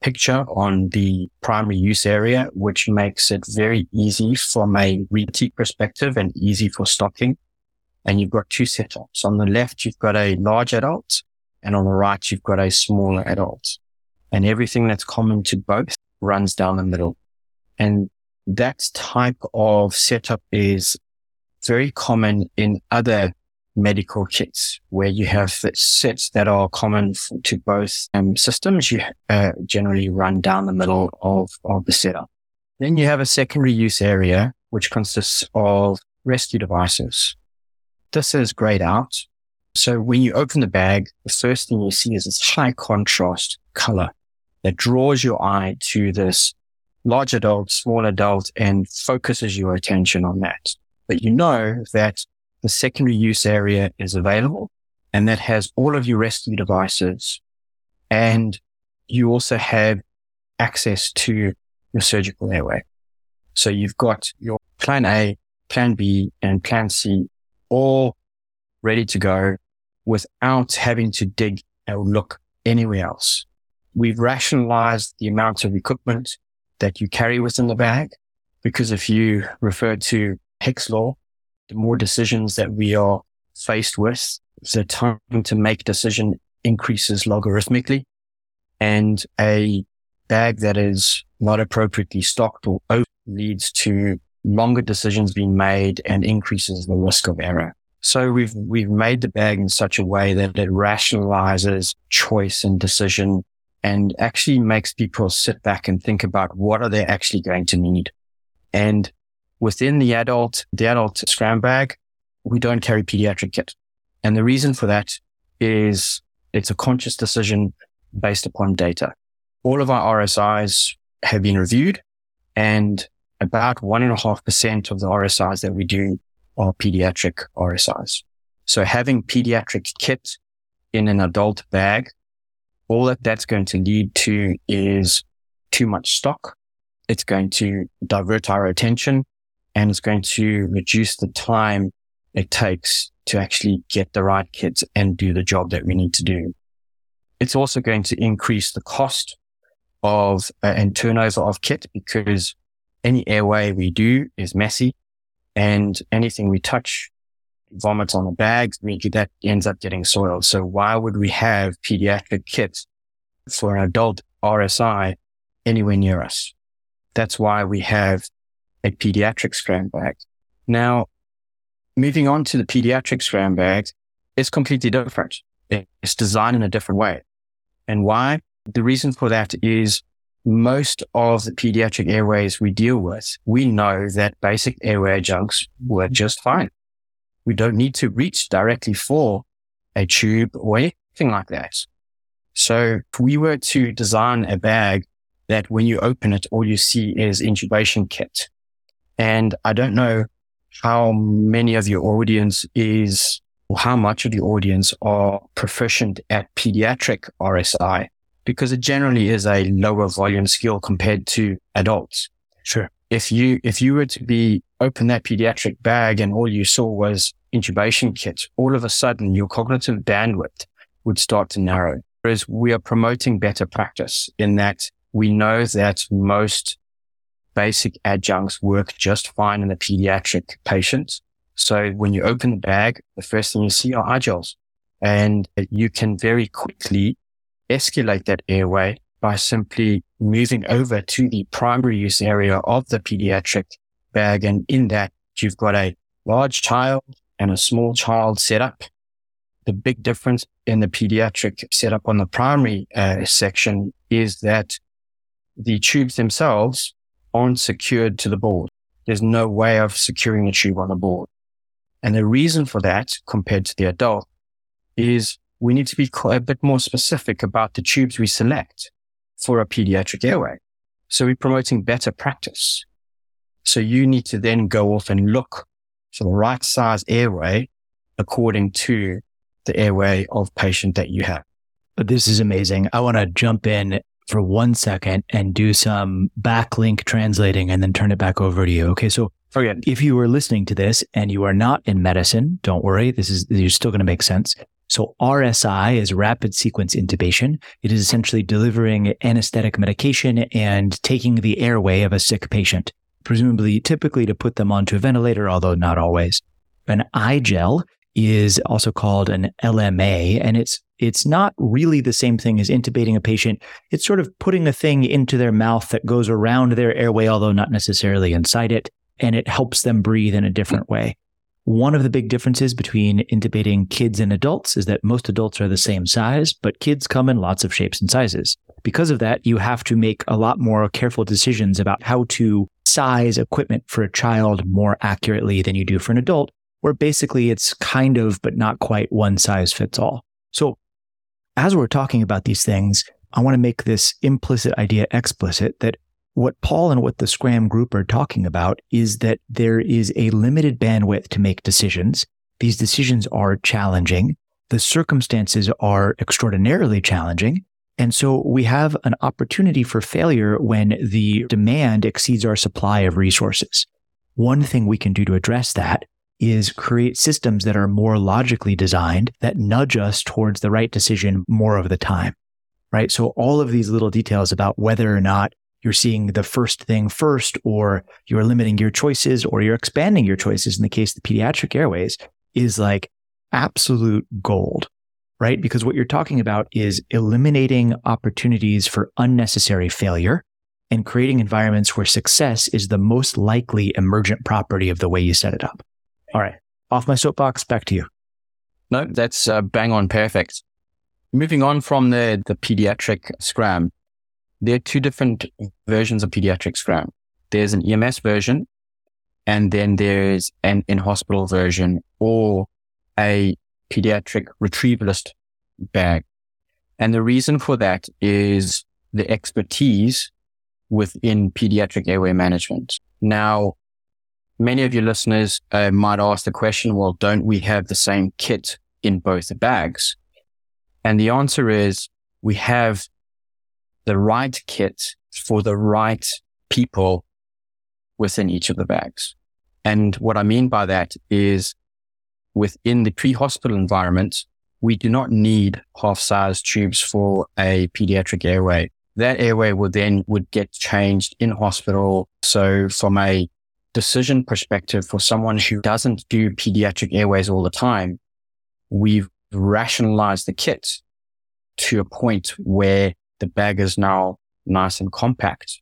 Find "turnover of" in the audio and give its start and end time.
150.96-151.60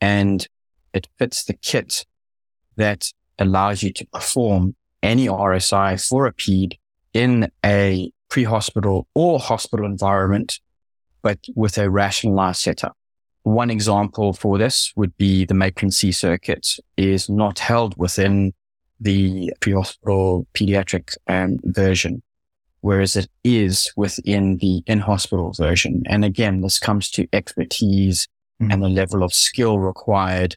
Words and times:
and 0.00 0.46
it 0.92 1.08
fits 1.18 1.44
the 1.44 1.54
kit 1.54 2.06
that 2.76 3.12
allows 3.38 3.82
you 3.82 3.92
to 3.92 4.06
perform 4.06 4.74
any 5.02 5.26
RSI 5.26 6.04
for 6.08 6.26
a 6.26 6.32
PED 6.32 6.76
in 7.12 7.50
a 7.64 8.10
pre-hospital 8.28 9.06
or 9.14 9.38
hospital 9.38 9.86
environment, 9.86 10.60
but 11.22 11.38
with 11.54 11.78
a 11.78 11.90
rationalized 11.90 12.60
setup. 12.60 12.96
One 13.42 13.70
example 13.70 14.32
for 14.32 14.58
this 14.58 14.92
would 14.96 15.16
be 15.16 15.44
the 15.44 15.54
Mapleson 15.54 15.92
C 15.92 16.12
circuit 16.12 16.66
is 16.96 17.28
not 17.28 17.58
held 17.58 17.96
within 17.96 18.52
the 19.00 19.52
pre-hospital 19.60 20.46
pediatric 20.54 21.16
um, 21.28 21.58
version 21.64 22.22
whereas 22.88 23.16
it 23.16 23.28
is 23.44 23.92
within 23.96 24.56
the 24.62 24.82
in-hospital 24.86 25.52
version. 25.52 26.02
And 26.06 26.24
again, 26.24 26.62
this 26.62 26.78
comes 26.78 27.10
to 27.10 27.28
expertise 27.34 28.26
mm-hmm. 28.62 28.72
and 28.72 28.82
the 28.82 28.88
level 28.88 29.22
of 29.22 29.34
skill 29.34 29.78
required 29.78 30.56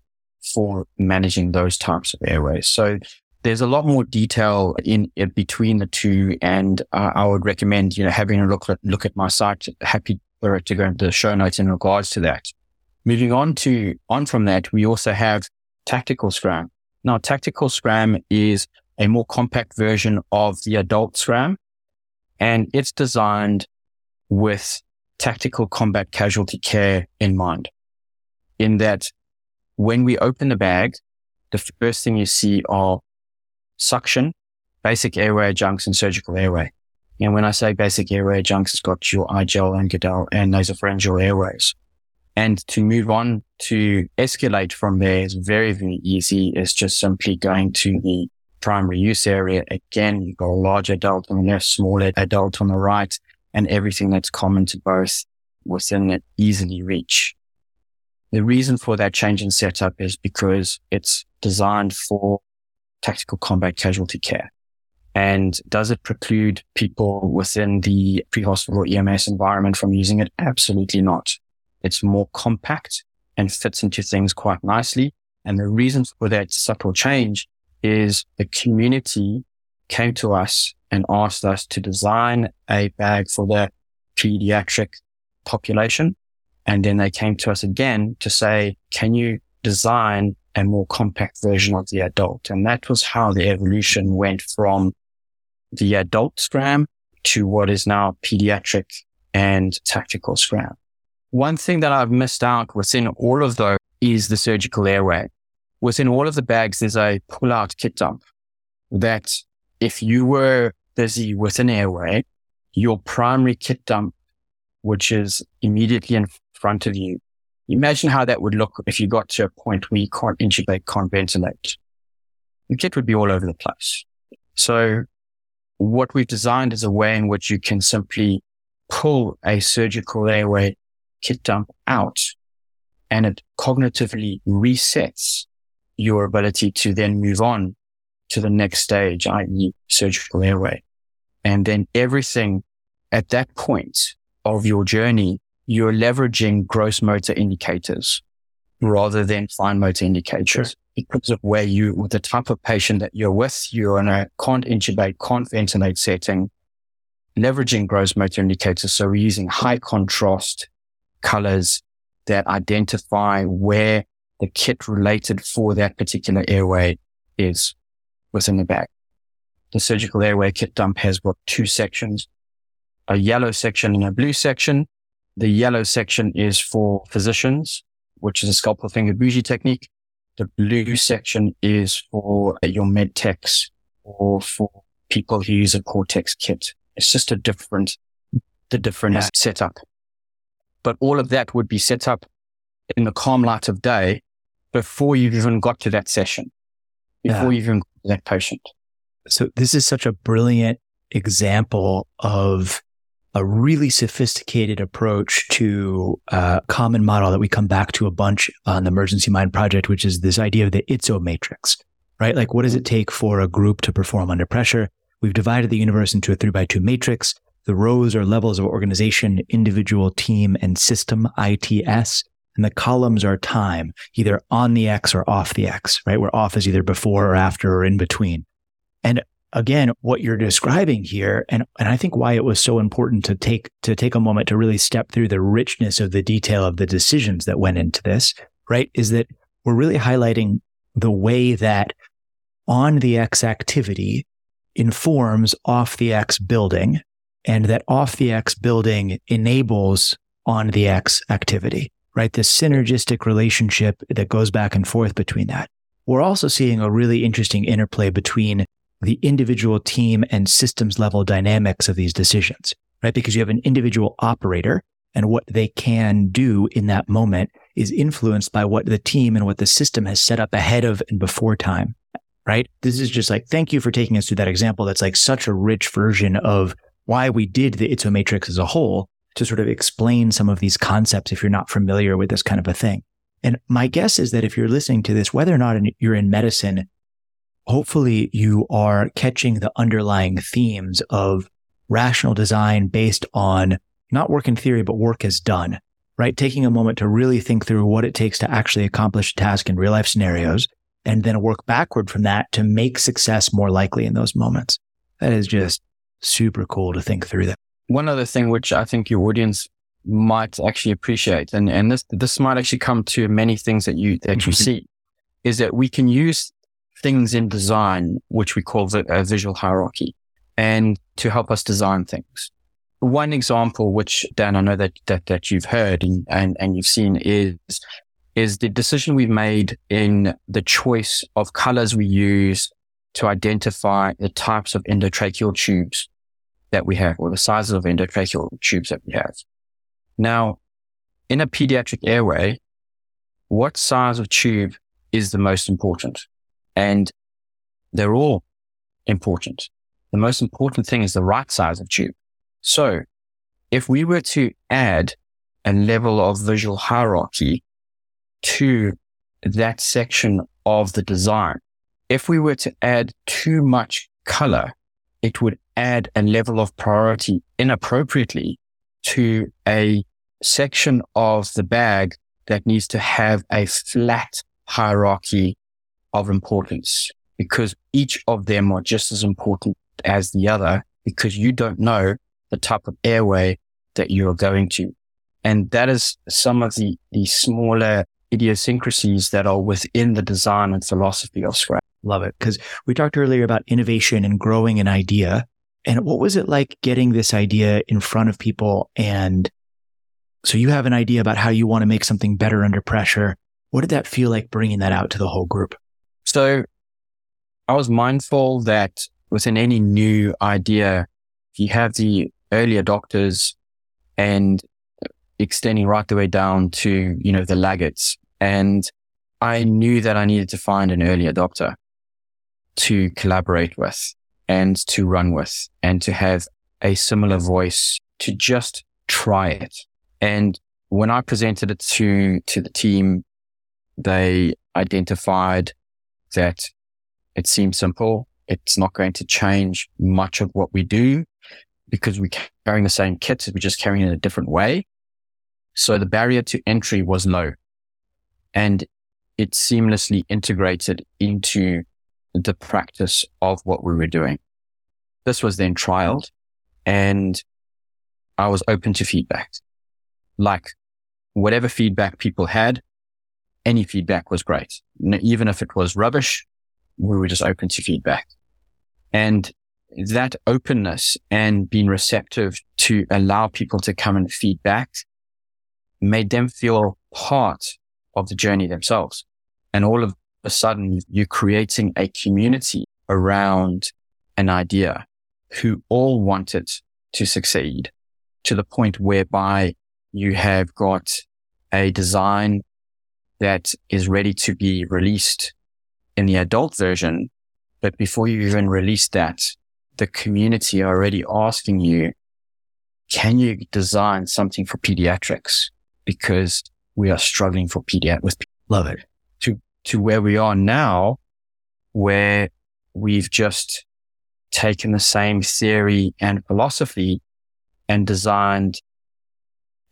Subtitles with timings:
[0.53, 2.69] for managing those types of airways.
[2.69, 2.99] So
[3.43, 6.37] there's a lot more detail in, between the two.
[6.41, 9.65] And uh, I would recommend, you know, having a look at, look at my site.
[9.81, 12.45] Happy for it to go into the show notes in regards to that.
[13.03, 15.49] Moving on to, on from that, we also have
[15.85, 16.71] tactical scram.
[17.03, 18.67] Now, tactical scram is
[18.97, 21.57] a more compact version of the adult scram
[22.41, 23.67] and it's designed
[24.27, 24.81] with
[25.19, 27.69] tactical combat casualty care in mind.
[28.57, 29.11] In that
[29.75, 30.95] when we open the bag,
[31.51, 32.99] the first thing you see are
[33.77, 34.33] suction,
[34.83, 36.71] basic airway adjuncts and surgical airway.
[37.19, 41.23] And when I say basic airway adjuncts, it's got your iGel and Guedel and nasopharyngeal
[41.23, 41.75] airways.
[42.35, 46.53] And to move on to escalate from there is very, very easy.
[46.55, 48.27] It's just simply going to the
[48.61, 49.63] primary use area.
[49.69, 53.17] Again, you've got a large adult on the left, small adult on the right,
[53.53, 55.25] and everything that's common to both
[55.65, 57.35] within it easily reach.
[58.31, 62.39] The reason for that change in setup is because it's designed for
[63.01, 64.51] tactical combat casualty care.
[65.13, 70.31] And does it preclude people within the pre-hospital EMS environment from using it?
[70.39, 71.31] Absolutely not.
[71.81, 73.03] It's more compact
[73.35, 75.13] and fits into things quite nicely.
[75.43, 77.49] And the reason for that subtle change
[77.83, 79.43] is the community
[79.87, 83.69] came to us and asked us to design a bag for their
[84.15, 84.93] pediatric
[85.45, 86.15] population.
[86.65, 91.39] And then they came to us again to say, can you design a more compact
[91.41, 92.49] version of the adult?
[92.49, 94.93] And that was how the evolution went from
[95.71, 96.85] the adult scram
[97.23, 98.85] to what is now pediatric
[99.33, 100.75] and tactical scram.
[101.29, 105.29] One thing that I've missed out within all of those is the surgical airway
[105.81, 108.23] within all of the bags, there's a pull out kit dump
[108.91, 109.31] that
[109.79, 112.23] if you were busy with an airway,
[112.73, 114.13] your primary kit dump,
[114.83, 117.19] which is immediately in front of you,
[117.67, 120.85] imagine how that would look if you got to a point where you can't intubate,
[120.85, 121.77] can't ventilate.
[122.69, 124.05] The kit would be all over the place.
[124.55, 125.03] So
[125.77, 128.43] what we've designed is a way in which you can simply
[128.89, 130.77] pull a surgical airway
[131.21, 132.19] kit dump out
[133.09, 135.45] and it cognitively resets
[136.01, 137.75] your ability to then move on
[138.29, 139.73] to the next stage, i.e.
[139.87, 140.81] surgical airway.
[141.43, 142.63] And then everything
[143.11, 148.21] at that point of your journey, you're leveraging gross motor indicators
[148.81, 150.75] rather than fine motor indicators sure.
[150.95, 154.27] because of where you, with the type of patient that you're with, you're in a
[154.43, 156.49] can't intubate, can't ventilate setting.
[157.37, 158.91] leveraging gross motor indicators.
[158.93, 160.67] So we're using high contrast
[161.21, 161.81] colors
[162.25, 164.05] that identify where
[164.41, 166.97] the kit related for that particular airway
[167.37, 167.75] is
[168.33, 168.87] within the bag.
[169.71, 172.27] The surgical airway kit dump has got two sections,
[173.07, 174.87] a yellow section and a blue section.
[175.37, 177.83] The yellow section is for physicians,
[178.15, 179.89] which is a scalpel finger bougie technique.
[180.37, 183.69] The blue section is for your med techs
[184.03, 184.71] or for
[185.09, 186.73] people who use a Cortex kit.
[186.95, 187.97] It's just a different,
[188.69, 189.29] the different yeah.
[189.35, 189.77] setup.
[190.81, 192.25] But all of that would be set up
[192.97, 194.23] in the calm light of day
[194.71, 196.51] before you've even got to that session,
[197.23, 197.57] before yeah.
[197.57, 198.61] you've even got to that patient.
[199.27, 200.79] So this is such a brilliant
[201.11, 202.81] example of
[203.33, 208.49] a really sophisticated approach to a common model that we come back to a bunch
[208.65, 211.77] on the Emergency Mind project, which is this idea of the ITSO matrix,
[212.19, 212.35] right?
[212.35, 214.89] Like, what does it take for a group to perform under pressure?
[215.21, 217.35] We've divided the universe into a three by two matrix.
[217.65, 222.23] The rows are levels of organization, individual, team, and system, ITS.
[222.61, 226.21] And the columns are time, either on the X or off the X, right?
[226.21, 228.45] Where off is either before or after or in between.
[229.03, 233.25] And again, what you're describing here, and, and I think why it was so important
[233.25, 236.63] to take, to take a moment to really step through the richness of the detail
[236.63, 238.35] of the decisions that went into this,
[238.69, 238.91] right?
[238.93, 239.25] Is that
[239.65, 240.61] we're really highlighting
[240.93, 241.93] the way that
[242.67, 244.27] on the X activity
[244.75, 246.99] informs off the X building
[247.43, 252.33] and that off the X building enables on the X activity, right?
[252.33, 255.69] The synergistic relationship that goes back and forth between that.
[256.05, 258.65] We're also seeing a really interesting interplay between
[259.01, 263.13] the individual team and systems level dynamics of these decisions, right?
[263.13, 264.83] Because you have an individual operator
[265.13, 269.45] and what they can do in that moment is influenced by what the team and
[269.45, 271.95] what the system has set up ahead of and before time,
[272.45, 272.69] right?
[272.81, 274.85] This is just like, thank you for taking us through that example.
[274.85, 278.65] That's like such a rich version of why we did the ITSO matrix as a
[278.65, 282.43] whole to sort of explain some of these concepts if you're not familiar with this
[282.43, 283.03] kind of a thing.
[283.43, 286.29] And my guess is that if you're listening to this, whether or not you're in
[286.29, 286.89] medicine,
[287.65, 291.49] hopefully you are catching the underlying themes of
[291.89, 293.77] rational design based on
[294.11, 295.79] not work in theory, but work as done,
[296.17, 296.35] right?
[296.35, 299.69] Taking a moment to really think through what it takes to actually accomplish a task
[299.69, 300.67] in real life scenarios
[301.05, 304.77] and then work backward from that to make success more likely in those moments.
[305.19, 305.81] That is just
[306.21, 307.60] super cool to think through that.
[307.91, 309.67] One other thing which I think your audience
[310.05, 314.17] might actually appreciate, and, and this this might actually come to many things that you
[314.19, 314.63] that you mm-hmm.
[314.63, 314.87] see,
[315.43, 316.53] is that we can use
[317.03, 320.15] things in design, which we call the, a visual hierarchy,
[320.55, 322.51] and to help us design things.
[322.99, 326.85] One example, which Dan, I know that that, that you've heard and, and, and you've
[326.85, 327.57] seen is
[328.35, 332.71] is the decision we've made in the choice of colors we use
[333.15, 336.07] to identify the types of endotracheal tubes
[336.71, 339.35] that we have or the sizes of endotracheal tubes that we have.
[340.17, 340.59] Now,
[341.29, 342.59] in a pediatric airway,
[343.47, 344.73] what size of tube
[345.11, 346.25] is the most important?
[346.75, 347.11] And
[347.93, 348.43] they're all
[349.07, 349.69] important.
[350.11, 352.15] The most important thing is the right size of tube.
[352.61, 353.01] So
[353.71, 355.13] if we were to add
[355.65, 357.63] a level of visual hierarchy
[358.43, 358.93] to
[359.43, 361.57] that section of the design,
[362.09, 364.73] if we were to add too much color,
[365.21, 368.59] it would add a level of priority inappropriately
[369.03, 370.03] to a
[370.43, 372.13] section of the bag
[372.47, 375.57] that needs to have a flat hierarchy
[376.13, 379.75] of importance because each of them are just as important
[380.05, 382.15] as the other because you don't know
[382.51, 383.57] the type of airway
[383.95, 384.95] that you're going to.
[385.43, 390.85] And that is some of the, the smaller idiosyncrasies that are within the design and
[390.85, 391.79] philosophy of SCRAM.
[392.03, 392.35] Love it.
[392.37, 395.45] Because we talked earlier about innovation and growing an idea.
[395.85, 398.89] And what was it like getting this idea in front of people?
[398.95, 399.49] And
[400.45, 403.35] so you have an idea about how you want to make something better under pressure.
[403.71, 405.75] What did that feel like bringing that out to the whole group?
[406.25, 406.63] So
[407.67, 411.07] I was mindful that within any new idea,
[411.55, 413.55] you have the early adopters
[414.17, 414.61] and
[415.39, 418.17] extending right the way down to, you know, the laggards.
[418.39, 418.83] And
[419.41, 421.75] I knew that I needed to find an early adopter
[422.77, 424.13] to collaborate with
[424.51, 426.45] and to run with and to have
[426.81, 429.73] a similar voice to just try it.
[430.19, 433.23] And when I presented it to, to the team,
[433.97, 435.71] they identified
[436.35, 436.65] that
[437.33, 438.27] it seems simple.
[438.49, 441.23] It's not going to change much of what we do
[441.87, 443.47] because we're carrying the same kits.
[443.47, 444.85] We're just carrying it in a different way.
[445.75, 447.53] So the barrier to entry was low
[448.53, 448.83] and
[449.37, 451.83] it seamlessly integrated into
[452.33, 454.39] the practice of what we were doing.
[455.25, 456.29] This was then trialed
[456.85, 457.41] and
[458.37, 459.51] I was open to feedback.
[460.37, 460.69] Like
[461.33, 462.81] whatever feedback people had,
[463.65, 464.81] any feedback was great.
[465.21, 466.45] Even if it was rubbish,
[466.97, 468.27] we were just open to feedback.
[469.13, 469.51] And
[470.07, 474.89] that openness and being receptive to allow people to come and feedback
[475.99, 477.77] made them feel part
[478.15, 479.25] of the journey themselves.
[479.73, 483.91] And all of a sudden you're creating a community around
[484.37, 485.05] an idea
[485.61, 486.69] who all wanted
[487.13, 487.91] to succeed
[488.43, 489.75] to the point whereby
[490.13, 491.11] you have got
[491.71, 492.61] a design
[493.39, 495.53] that is ready to be released
[496.15, 497.29] in the adult version.
[497.81, 499.41] But before you even release that,
[499.97, 502.13] the community are already asking you,
[503.11, 505.69] can you design something for pediatrics?
[506.05, 506.63] Because
[506.95, 508.35] we are struggling for pediatrics
[508.69, 509.03] love it
[509.85, 511.17] to, where we are now,
[511.91, 512.49] where
[512.93, 513.85] we've just
[514.51, 517.21] taken the same theory and philosophy
[517.87, 518.81] and designed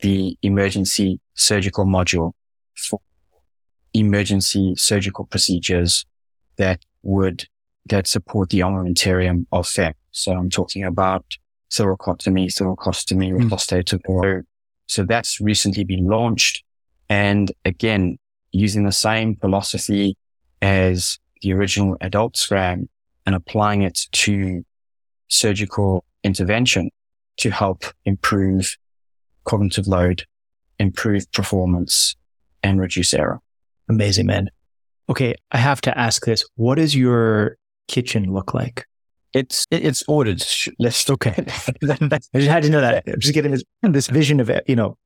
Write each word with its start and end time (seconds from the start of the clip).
the 0.01 0.37
emergency 0.41 1.19
surgical 1.33 1.85
module 1.85 2.33
for 2.75 2.99
emergency 3.93 4.73
surgical 4.77 5.25
procedures 5.25 6.05
that 6.57 6.85
would 7.03 7.47
that 7.85 8.07
support 8.07 8.49
the 8.49 8.59
armamentarium 8.59 9.45
of 9.51 9.67
PHEM. 9.67 9.93
So 10.11 10.33
I'm 10.33 10.49
talking 10.49 10.83
about 10.83 11.25
thoracotomy, 11.71 12.53
thoracostomy, 12.53 13.31
mm. 13.31 13.49
prostatectomy. 13.49 14.43
So 14.85 15.03
that's 15.03 15.39
recently 15.39 15.83
been 15.83 16.05
launched. 16.07 16.63
And 17.09 17.51
again, 17.65 18.19
using 18.51 18.85
the 18.85 18.91
same 18.91 19.35
philosophy 19.35 20.17
as 20.61 21.19
the 21.41 21.53
original 21.53 21.97
adult 22.01 22.35
scram 22.37 22.89
and 23.25 23.35
applying 23.35 23.81
it 23.83 23.99
to 24.11 24.63
surgical 25.27 26.03
intervention 26.23 26.89
to 27.37 27.49
help 27.49 27.85
improve 28.05 28.77
cognitive 29.45 29.87
load, 29.87 30.23
improve 30.79 31.31
performance 31.31 32.15
and 32.63 32.79
reduce 32.79 33.13
error. 33.13 33.39
Amazing, 33.89 34.27
man. 34.27 34.49
Okay. 35.09 35.35
I 35.51 35.57
have 35.57 35.81
to 35.81 35.97
ask 35.97 36.25
this. 36.25 36.45
What 36.55 36.75
does 36.75 36.95
your 36.95 37.57
kitchen 37.87 38.33
look 38.33 38.53
like? 38.53 38.85
It's 39.33 39.65
it's 39.69 40.03
ordered. 40.07 40.43
Let's 40.79 41.07
okay. 41.09 41.31
I 41.37 42.19
just 42.35 42.49
had 42.49 42.63
to 42.63 42.69
know 42.69 42.81
that. 42.81 43.03
I'm 43.07 43.19
just 43.19 43.33
getting 43.33 43.51
this 43.51 43.63
this 43.81 44.07
vision 44.07 44.39
of 44.39 44.49
it, 44.49 44.63
you 44.67 44.75
know, 44.75 44.97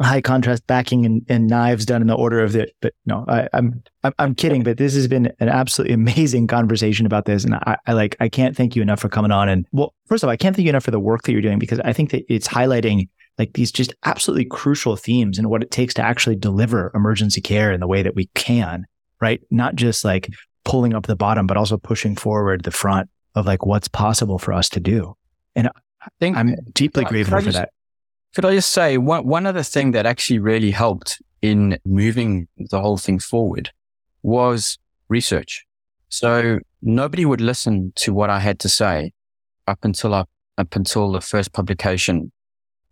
high 0.00 0.20
contrast 0.20 0.66
backing 0.66 1.06
and, 1.06 1.24
and 1.28 1.46
knives 1.46 1.86
done 1.86 2.00
in 2.00 2.08
the 2.08 2.14
order 2.14 2.40
of 2.42 2.52
the. 2.52 2.68
But 2.80 2.94
no, 3.06 3.24
I, 3.28 3.48
am 3.52 3.82
I'm, 4.02 4.12
I'm 4.18 4.34
kidding. 4.34 4.62
But 4.62 4.78
this 4.78 4.94
has 4.94 5.06
been 5.06 5.32
an 5.38 5.48
absolutely 5.48 5.94
amazing 5.94 6.46
conversation 6.46 7.06
about 7.06 7.26
this, 7.26 7.44
and 7.44 7.54
I, 7.54 7.76
I 7.86 7.92
like 7.92 8.16
I 8.20 8.28
can't 8.28 8.56
thank 8.56 8.74
you 8.74 8.82
enough 8.82 9.00
for 9.00 9.08
coming 9.08 9.30
on. 9.30 9.48
And 9.48 9.66
well, 9.72 9.94
first 10.06 10.22
of 10.22 10.28
all, 10.28 10.32
I 10.32 10.36
can't 10.36 10.56
thank 10.56 10.64
you 10.64 10.70
enough 10.70 10.84
for 10.84 10.90
the 10.90 11.00
work 11.00 11.22
that 11.22 11.32
you're 11.32 11.42
doing 11.42 11.58
because 11.58 11.80
I 11.80 11.92
think 11.92 12.10
that 12.10 12.24
it's 12.32 12.48
highlighting 12.48 13.08
like 13.38 13.52
these 13.54 13.72
just 13.72 13.94
absolutely 14.04 14.44
crucial 14.44 14.96
themes 14.96 15.38
and 15.38 15.50
what 15.50 15.62
it 15.62 15.70
takes 15.70 15.94
to 15.94 16.02
actually 16.02 16.36
deliver 16.36 16.92
emergency 16.94 17.40
care 17.40 17.72
in 17.72 17.80
the 17.80 17.86
way 17.86 18.02
that 18.02 18.14
we 18.14 18.26
can, 18.34 18.86
right? 19.20 19.40
Not 19.50 19.74
just 19.74 20.04
like 20.04 20.28
pulling 20.64 20.94
up 20.94 21.06
the 21.06 21.16
bottom, 21.16 21.46
but 21.46 21.56
also 21.56 21.76
pushing 21.76 22.16
forward 22.16 22.62
the 22.62 22.70
front 22.70 23.10
of 23.34 23.46
like 23.46 23.66
what's 23.66 23.88
possible 23.88 24.38
for 24.38 24.52
us 24.52 24.68
to 24.70 24.80
do. 24.80 25.16
And 25.56 25.68
I 25.68 26.08
think 26.20 26.36
I'm 26.36 26.54
deeply 26.72 27.04
grateful 27.04 27.40
for 27.40 27.52
that. 27.52 27.70
Could 28.34 28.44
I 28.44 28.54
just 28.54 28.72
say 28.72 28.98
one, 28.98 29.26
one 29.26 29.46
other 29.46 29.62
thing 29.62 29.92
that 29.92 30.06
actually 30.06 30.40
really 30.40 30.72
helped 30.72 31.22
in 31.40 31.78
moving 31.84 32.48
the 32.56 32.80
whole 32.80 32.96
thing 32.96 33.18
forward 33.18 33.70
was 34.22 34.78
research. 35.08 35.64
So 36.08 36.58
nobody 36.82 37.26
would 37.26 37.40
listen 37.40 37.92
to 37.96 38.14
what 38.14 38.30
I 38.30 38.40
had 38.40 38.58
to 38.60 38.68
say 38.68 39.12
up 39.68 39.80
until 39.82 40.14
I, 40.14 40.24
up 40.58 40.74
until 40.74 41.12
the 41.12 41.20
first 41.20 41.52
publication 41.52 42.32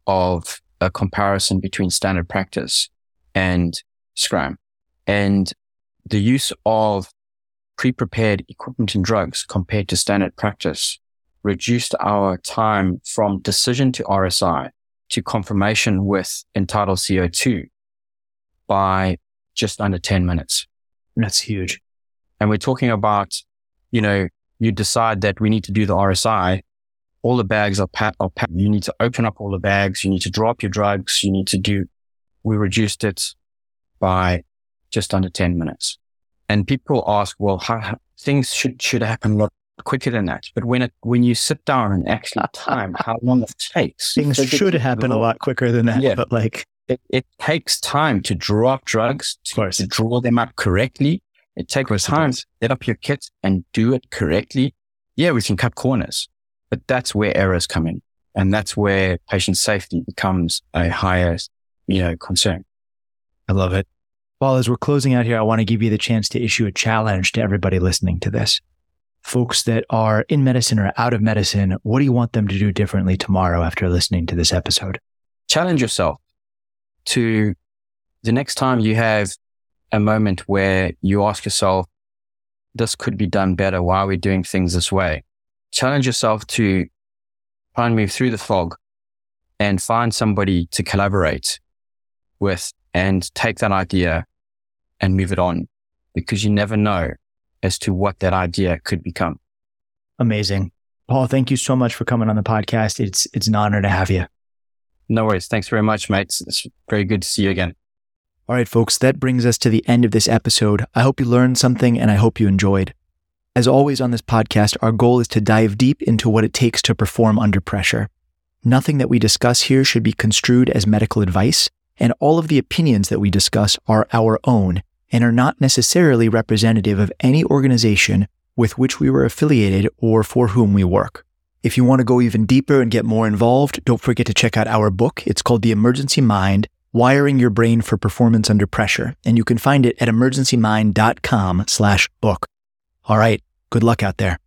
of 0.07 0.61
a 0.81 0.91
comparison 0.91 1.61
between 1.61 1.91
standard 1.91 2.29
practice 2.29 2.91
and 3.35 3.75
SCRAM 4.17 4.57
and 5.07 5.51
the 6.05 6.21
use 6.21 6.53
of 6.67 7.09
pre-prepared 7.77 8.45
equipment 8.49 8.95
and 8.95 9.05
drugs 9.05 9.45
compared 9.45 9.89
to 9.89 9.97
standard 9.97 10.37
practice 10.37 10.99
reduced 11.43 11.95
our 12.01 12.37
time 12.37 13.01
from 13.05 13.41
decision 13.41 13.93
to 13.93 14.05
RSI 14.05 14.71
to 15.13 15.23
confirmation 15.23 16.05
with 16.05 16.45
end-tidal 16.55 16.97
CO2 16.97 17.69
by 18.67 19.19
just 19.55 19.81
under 19.81 19.99
10 19.99 20.25
minutes. 20.25 20.67
That's 21.17 21.41
huge. 21.41 21.81
And 22.41 22.49
we're 22.49 22.57
talking 22.57 22.91
about, 22.91 23.35
you 23.91 24.01
know, 24.01 24.29
you 24.59 24.73
decide 24.73 25.21
that 25.21 25.41
we 25.41 25.51
need 25.51 25.65
to 25.65 25.73
do 25.73 25.85
the 25.85 25.95
RSI. 25.95 26.63
All 27.23 27.37
the 27.37 27.45
bags 27.45 27.79
are 27.79 27.87
packed. 27.87 28.17
Are 28.21 28.31
packed. 28.31 28.53
You 28.55 28.69
need 28.69 28.85
to 28.85 28.95
open 29.01 29.27
up 29.27 29.41
all 29.41 29.51
the 29.51 29.59
bags. 29.59 30.03
You 30.03 30.11
need 30.11 30.23
to 30.23 30.31
drop 30.31 30.63
your 30.63 30.71
drugs. 30.71 31.23
You 31.23 31.31
need 31.31 31.47
to 31.49 31.59
do, 31.59 31.87
we 32.43 32.57
reduced 32.57 33.05
it 33.05 33.35
by 34.01 34.45
just 34.91 35.13
under 35.13 35.29
10 35.29 35.59
minutes. 35.59 35.99
And 36.49 36.67
people 36.67 37.05
ask, 37.07 37.37
well, 37.39 37.59
how, 37.59 37.99
things 38.19 38.53
should, 38.53 38.81
should 38.81 39.03
happen 39.03 39.33
a 39.33 39.37
lot 39.37 39.53
quicker 39.85 40.11
than 40.11 40.27
that. 40.27 40.45
But 40.55 40.65
when 40.65 40.83
it, 40.83 40.93
when 41.01 41.23
you 41.23 41.35
sit 41.35 41.65
down 41.65 41.93
and 41.93 42.09
actually 42.09 42.45
time 42.53 42.95
how 42.99 43.19
long 43.23 43.43
it 43.43 43.55
takes, 43.59 44.15
things 44.15 44.37
should 44.37 44.75
happen 44.75 45.11
a 45.11 45.19
lot 45.19 45.39
quicker 45.39 45.73
than 45.73 45.87
that. 45.87 46.03
Yeah, 46.03 46.15
but 46.15 46.33
like 46.33 46.67
it, 46.89 47.01
it 47.11 47.27
takes 47.39 47.81
time 47.81 48.23
to 48.23 48.35
draw 48.35 48.75
up 48.75 48.85
drugs, 48.85 49.39
to, 49.45 49.71
to 49.71 49.87
draw 49.87 50.21
them 50.21 50.39
up 50.39 50.57
correctly. 50.57 51.23
It 51.57 51.69
takes 51.69 52.05
time 52.05 52.33
to 52.33 52.47
set 52.63 52.71
up 52.71 52.87
your 52.87 52.97
kit 52.97 53.31
and 53.43 53.65
do 53.73 53.93
it 53.93 54.11
correctly. 54.11 54.75
Yeah, 55.17 55.33
we 55.33 55.43
can 55.43 55.57
cut 55.57 55.75
corners, 55.75 56.29
but 56.71 56.87
that's 56.87 57.15
where 57.15 57.37
errors 57.37 57.67
come 57.67 57.87
in. 57.87 58.01
And 58.35 58.53
that's 58.53 58.75
where 58.75 59.19
patient 59.29 59.59
safety 59.59 60.01
becomes 60.01 60.63
a 60.73 60.89
higher, 60.89 61.37
you 61.87 62.01
know, 62.01 62.17
concern. 62.17 62.65
I 63.47 63.53
love 63.53 63.75
it. 63.75 63.87
Well, 64.41 64.57
as 64.57 64.71
we're 64.71 64.79
closing 64.79 65.13
out 65.13 65.27
here, 65.27 65.39
I 65.39 65.43
want 65.43 65.61
to 65.61 65.67
give 65.67 65.83
you 65.83 65.91
the 65.91 65.99
chance 65.99 66.31
to 66.31 66.43
issue 66.43 66.65
a 66.65 66.73
challenge 66.73 67.33
to 67.33 67.43
everybody 67.43 67.79
listening 67.79 68.19
to 68.21 68.31
this 68.31 68.61
folks 69.23 69.63
that 69.65 69.85
are 69.91 70.23
in 70.29 70.45
medicine 70.45 70.79
or 70.79 70.93
out 70.97 71.15
of 71.15 71.23
medicine, 71.23 71.77
what 71.83 71.99
do 71.99 72.05
you 72.05 72.13
want 72.13 72.33
them 72.33 72.49
to 72.49 72.59
do 72.59 72.73
differently 72.73 73.17
tomorrow 73.17 73.63
after 73.63 73.89
listening 73.89 74.27
to 74.27 74.35
this 74.35 74.53
episode? 74.53 75.01
Challenge 75.49 75.81
yourself 75.81 76.21
to 77.07 77.55
the 78.23 78.33
next 78.33 78.57
time 78.57 78.81
you 78.81 78.95
have 78.95 79.33
a 79.91 80.01
moment 80.01 80.41
where 80.49 80.93
you 81.01 81.25
ask 81.25 81.45
yourself, 81.45 81.87
this 82.75 82.95
could 82.95 83.17
be 83.17 83.27
done 83.27 83.55
better. 83.55 83.83
Why 83.83 83.99
are 83.99 84.07
we 84.07 84.17
doing 84.17 84.43
things 84.43 84.75
this 84.75 84.91
way? 84.91 85.25
Challenge 85.71 86.07
yourself 86.07 86.47
to 86.49 86.87
try 87.75 87.87
and 87.87 87.97
move 87.97 88.13
through 88.13 88.31
the 88.31 88.39
fog 88.39 88.77
and 89.59 89.81
find 89.81 90.15
somebody 90.15 90.67
to 90.67 90.83
collaborate 90.83 91.61
with 92.41 92.73
and 92.95 93.33
take 93.35 93.59
that 93.59 93.73
idea 93.73 94.27
and 95.01 95.17
move 95.17 95.33
it 95.33 95.39
on 95.39 95.69
because 96.15 96.45
you 96.45 96.51
never 96.51 96.77
know 96.77 97.11
as 97.63 97.79
to 97.81 97.95
what 97.95 98.19
that 98.21 98.33
idea 98.33 98.79
could 98.81 99.03
become. 99.03 99.39
Amazing. 100.19 100.73
Paul, 101.09 101.27
thank 101.27 101.51
you 101.51 101.57
so 101.57 101.77
much 101.77 101.95
for 101.95 102.05
coming 102.05 102.29
on 102.29 102.37
the 102.37 102.43
podcast. 102.43 103.01
It's 103.01 103.27
it's 103.33 103.49
an 103.49 103.55
honor 103.55 103.83
to 103.83 103.89
have 103.89 104.11
you. 104.11 104.27
No 105.09 105.27
worries. 105.27 105.47
Thanks 105.47 105.69
very 105.69 105.83
much, 105.83 106.09
mate. 106.09 106.35
It's 106.47 106.67
very 106.89 107.05
good 107.05 107.23
to 107.23 107.29
see 107.29 107.43
you 107.43 107.51
again. 107.51 107.75
All 108.49 108.57
right, 108.57 108.69
folks, 108.69 108.99
that 108.99 109.21
brings 109.21 109.45
us 109.45 109.59
to 109.59 109.69
the 109.69 109.87
end 109.89 110.05
of 110.05 110.11
this 110.11 110.29
episode. 110.29 110.85
I 110.95 111.03
hope 111.03 111.21
you 111.21 111.27
learned 111.27 111.59
something 111.59 111.99
and 111.99 112.11
I 112.11 112.15
hope 112.15 112.41
you 112.41 112.49
enjoyed. 112.49 112.95
As 113.55 113.69
always 113.69 114.01
on 114.01 114.11
this 114.11 114.23
podcast, 114.23 114.77
our 114.81 114.93
goal 114.93 115.21
is 115.21 115.29
to 115.29 115.41
dive 115.41 115.77
deep 115.77 116.03
into 116.03 116.31
what 116.31 116.45
it 116.45 116.55
takes 116.55 116.81
to 116.83 116.95
perform 116.95 117.39
under 117.39 117.61
pressure. 117.61 118.09
Nothing 118.65 118.99
that 118.99 119.11
we 119.11 119.19
discuss 119.19 119.63
here 119.63 119.85
should 119.85 120.03
be 120.03 120.13
construed 120.13 120.71
as 120.71 120.87
medical 120.87 121.21
advice, 121.21 121.69
and 121.99 122.15
all 122.19 122.39
of 122.39 122.49
the 122.49 122.59
opinions 122.59 123.09
that 123.11 123.21
we 123.21 123.31
discuss 123.31 123.79
are 123.87 124.09
our 124.13 124.41
own 124.45 124.83
and 125.13 125.23
are 125.23 125.31
not 125.31 125.61
necessarily 125.61 126.29
representative 126.29 126.99
of 126.99 127.13
any 127.21 127.45
organization 127.45 128.27
with 128.57 128.77
which 128.79 128.99
we 128.99 129.11
were 129.11 129.25
affiliated 129.25 129.89
or 129.99 130.25
for 130.25 130.49
whom 130.49 130.73
we 130.73 130.83
work. 130.83 131.25
If 131.63 131.77
you 131.77 131.85
want 131.85 132.01
to 132.01 132.05
go 132.05 132.21
even 132.21 132.47
deeper 132.47 132.83
and 132.83 132.91
get 132.91 133.05
more 133.05 133.29
involved, 133.29 133.85
don't 133.85 134.01
forget 134.01 134.27
to 134.27 134.35
check 134.35 134.57
out 134.57 134.67
our 134.67 134.91
book. 134.91 135.23
It's 135.27 135.43
called 135.43 135.63
The 135.63 135.71
Emergency 135.71 136.21
Mind 136.21 136.67
Wiring 136.93 137.39
Your 137.39 137.51
Brain 137.51 137.83
for 137.83 137.97
Performance 137.97 138.51
Under 138.51 138.67
Pressure, 138.67 139.15
and 139.25 139.39
you 139.39 139.45
can 139.45 139.59
find 139.59 139.87
it 139.87 139.97
at 140.01 140.09
emergencymind.com 140.09 141.65
slash 141.69 142.11
book. 142.21 142.47
All 143.05 143.19
right, 143.19 143.43
good 143.71 143.83
luck 143.83 144.03
out 144.03 144.17
there. 144.17 144.42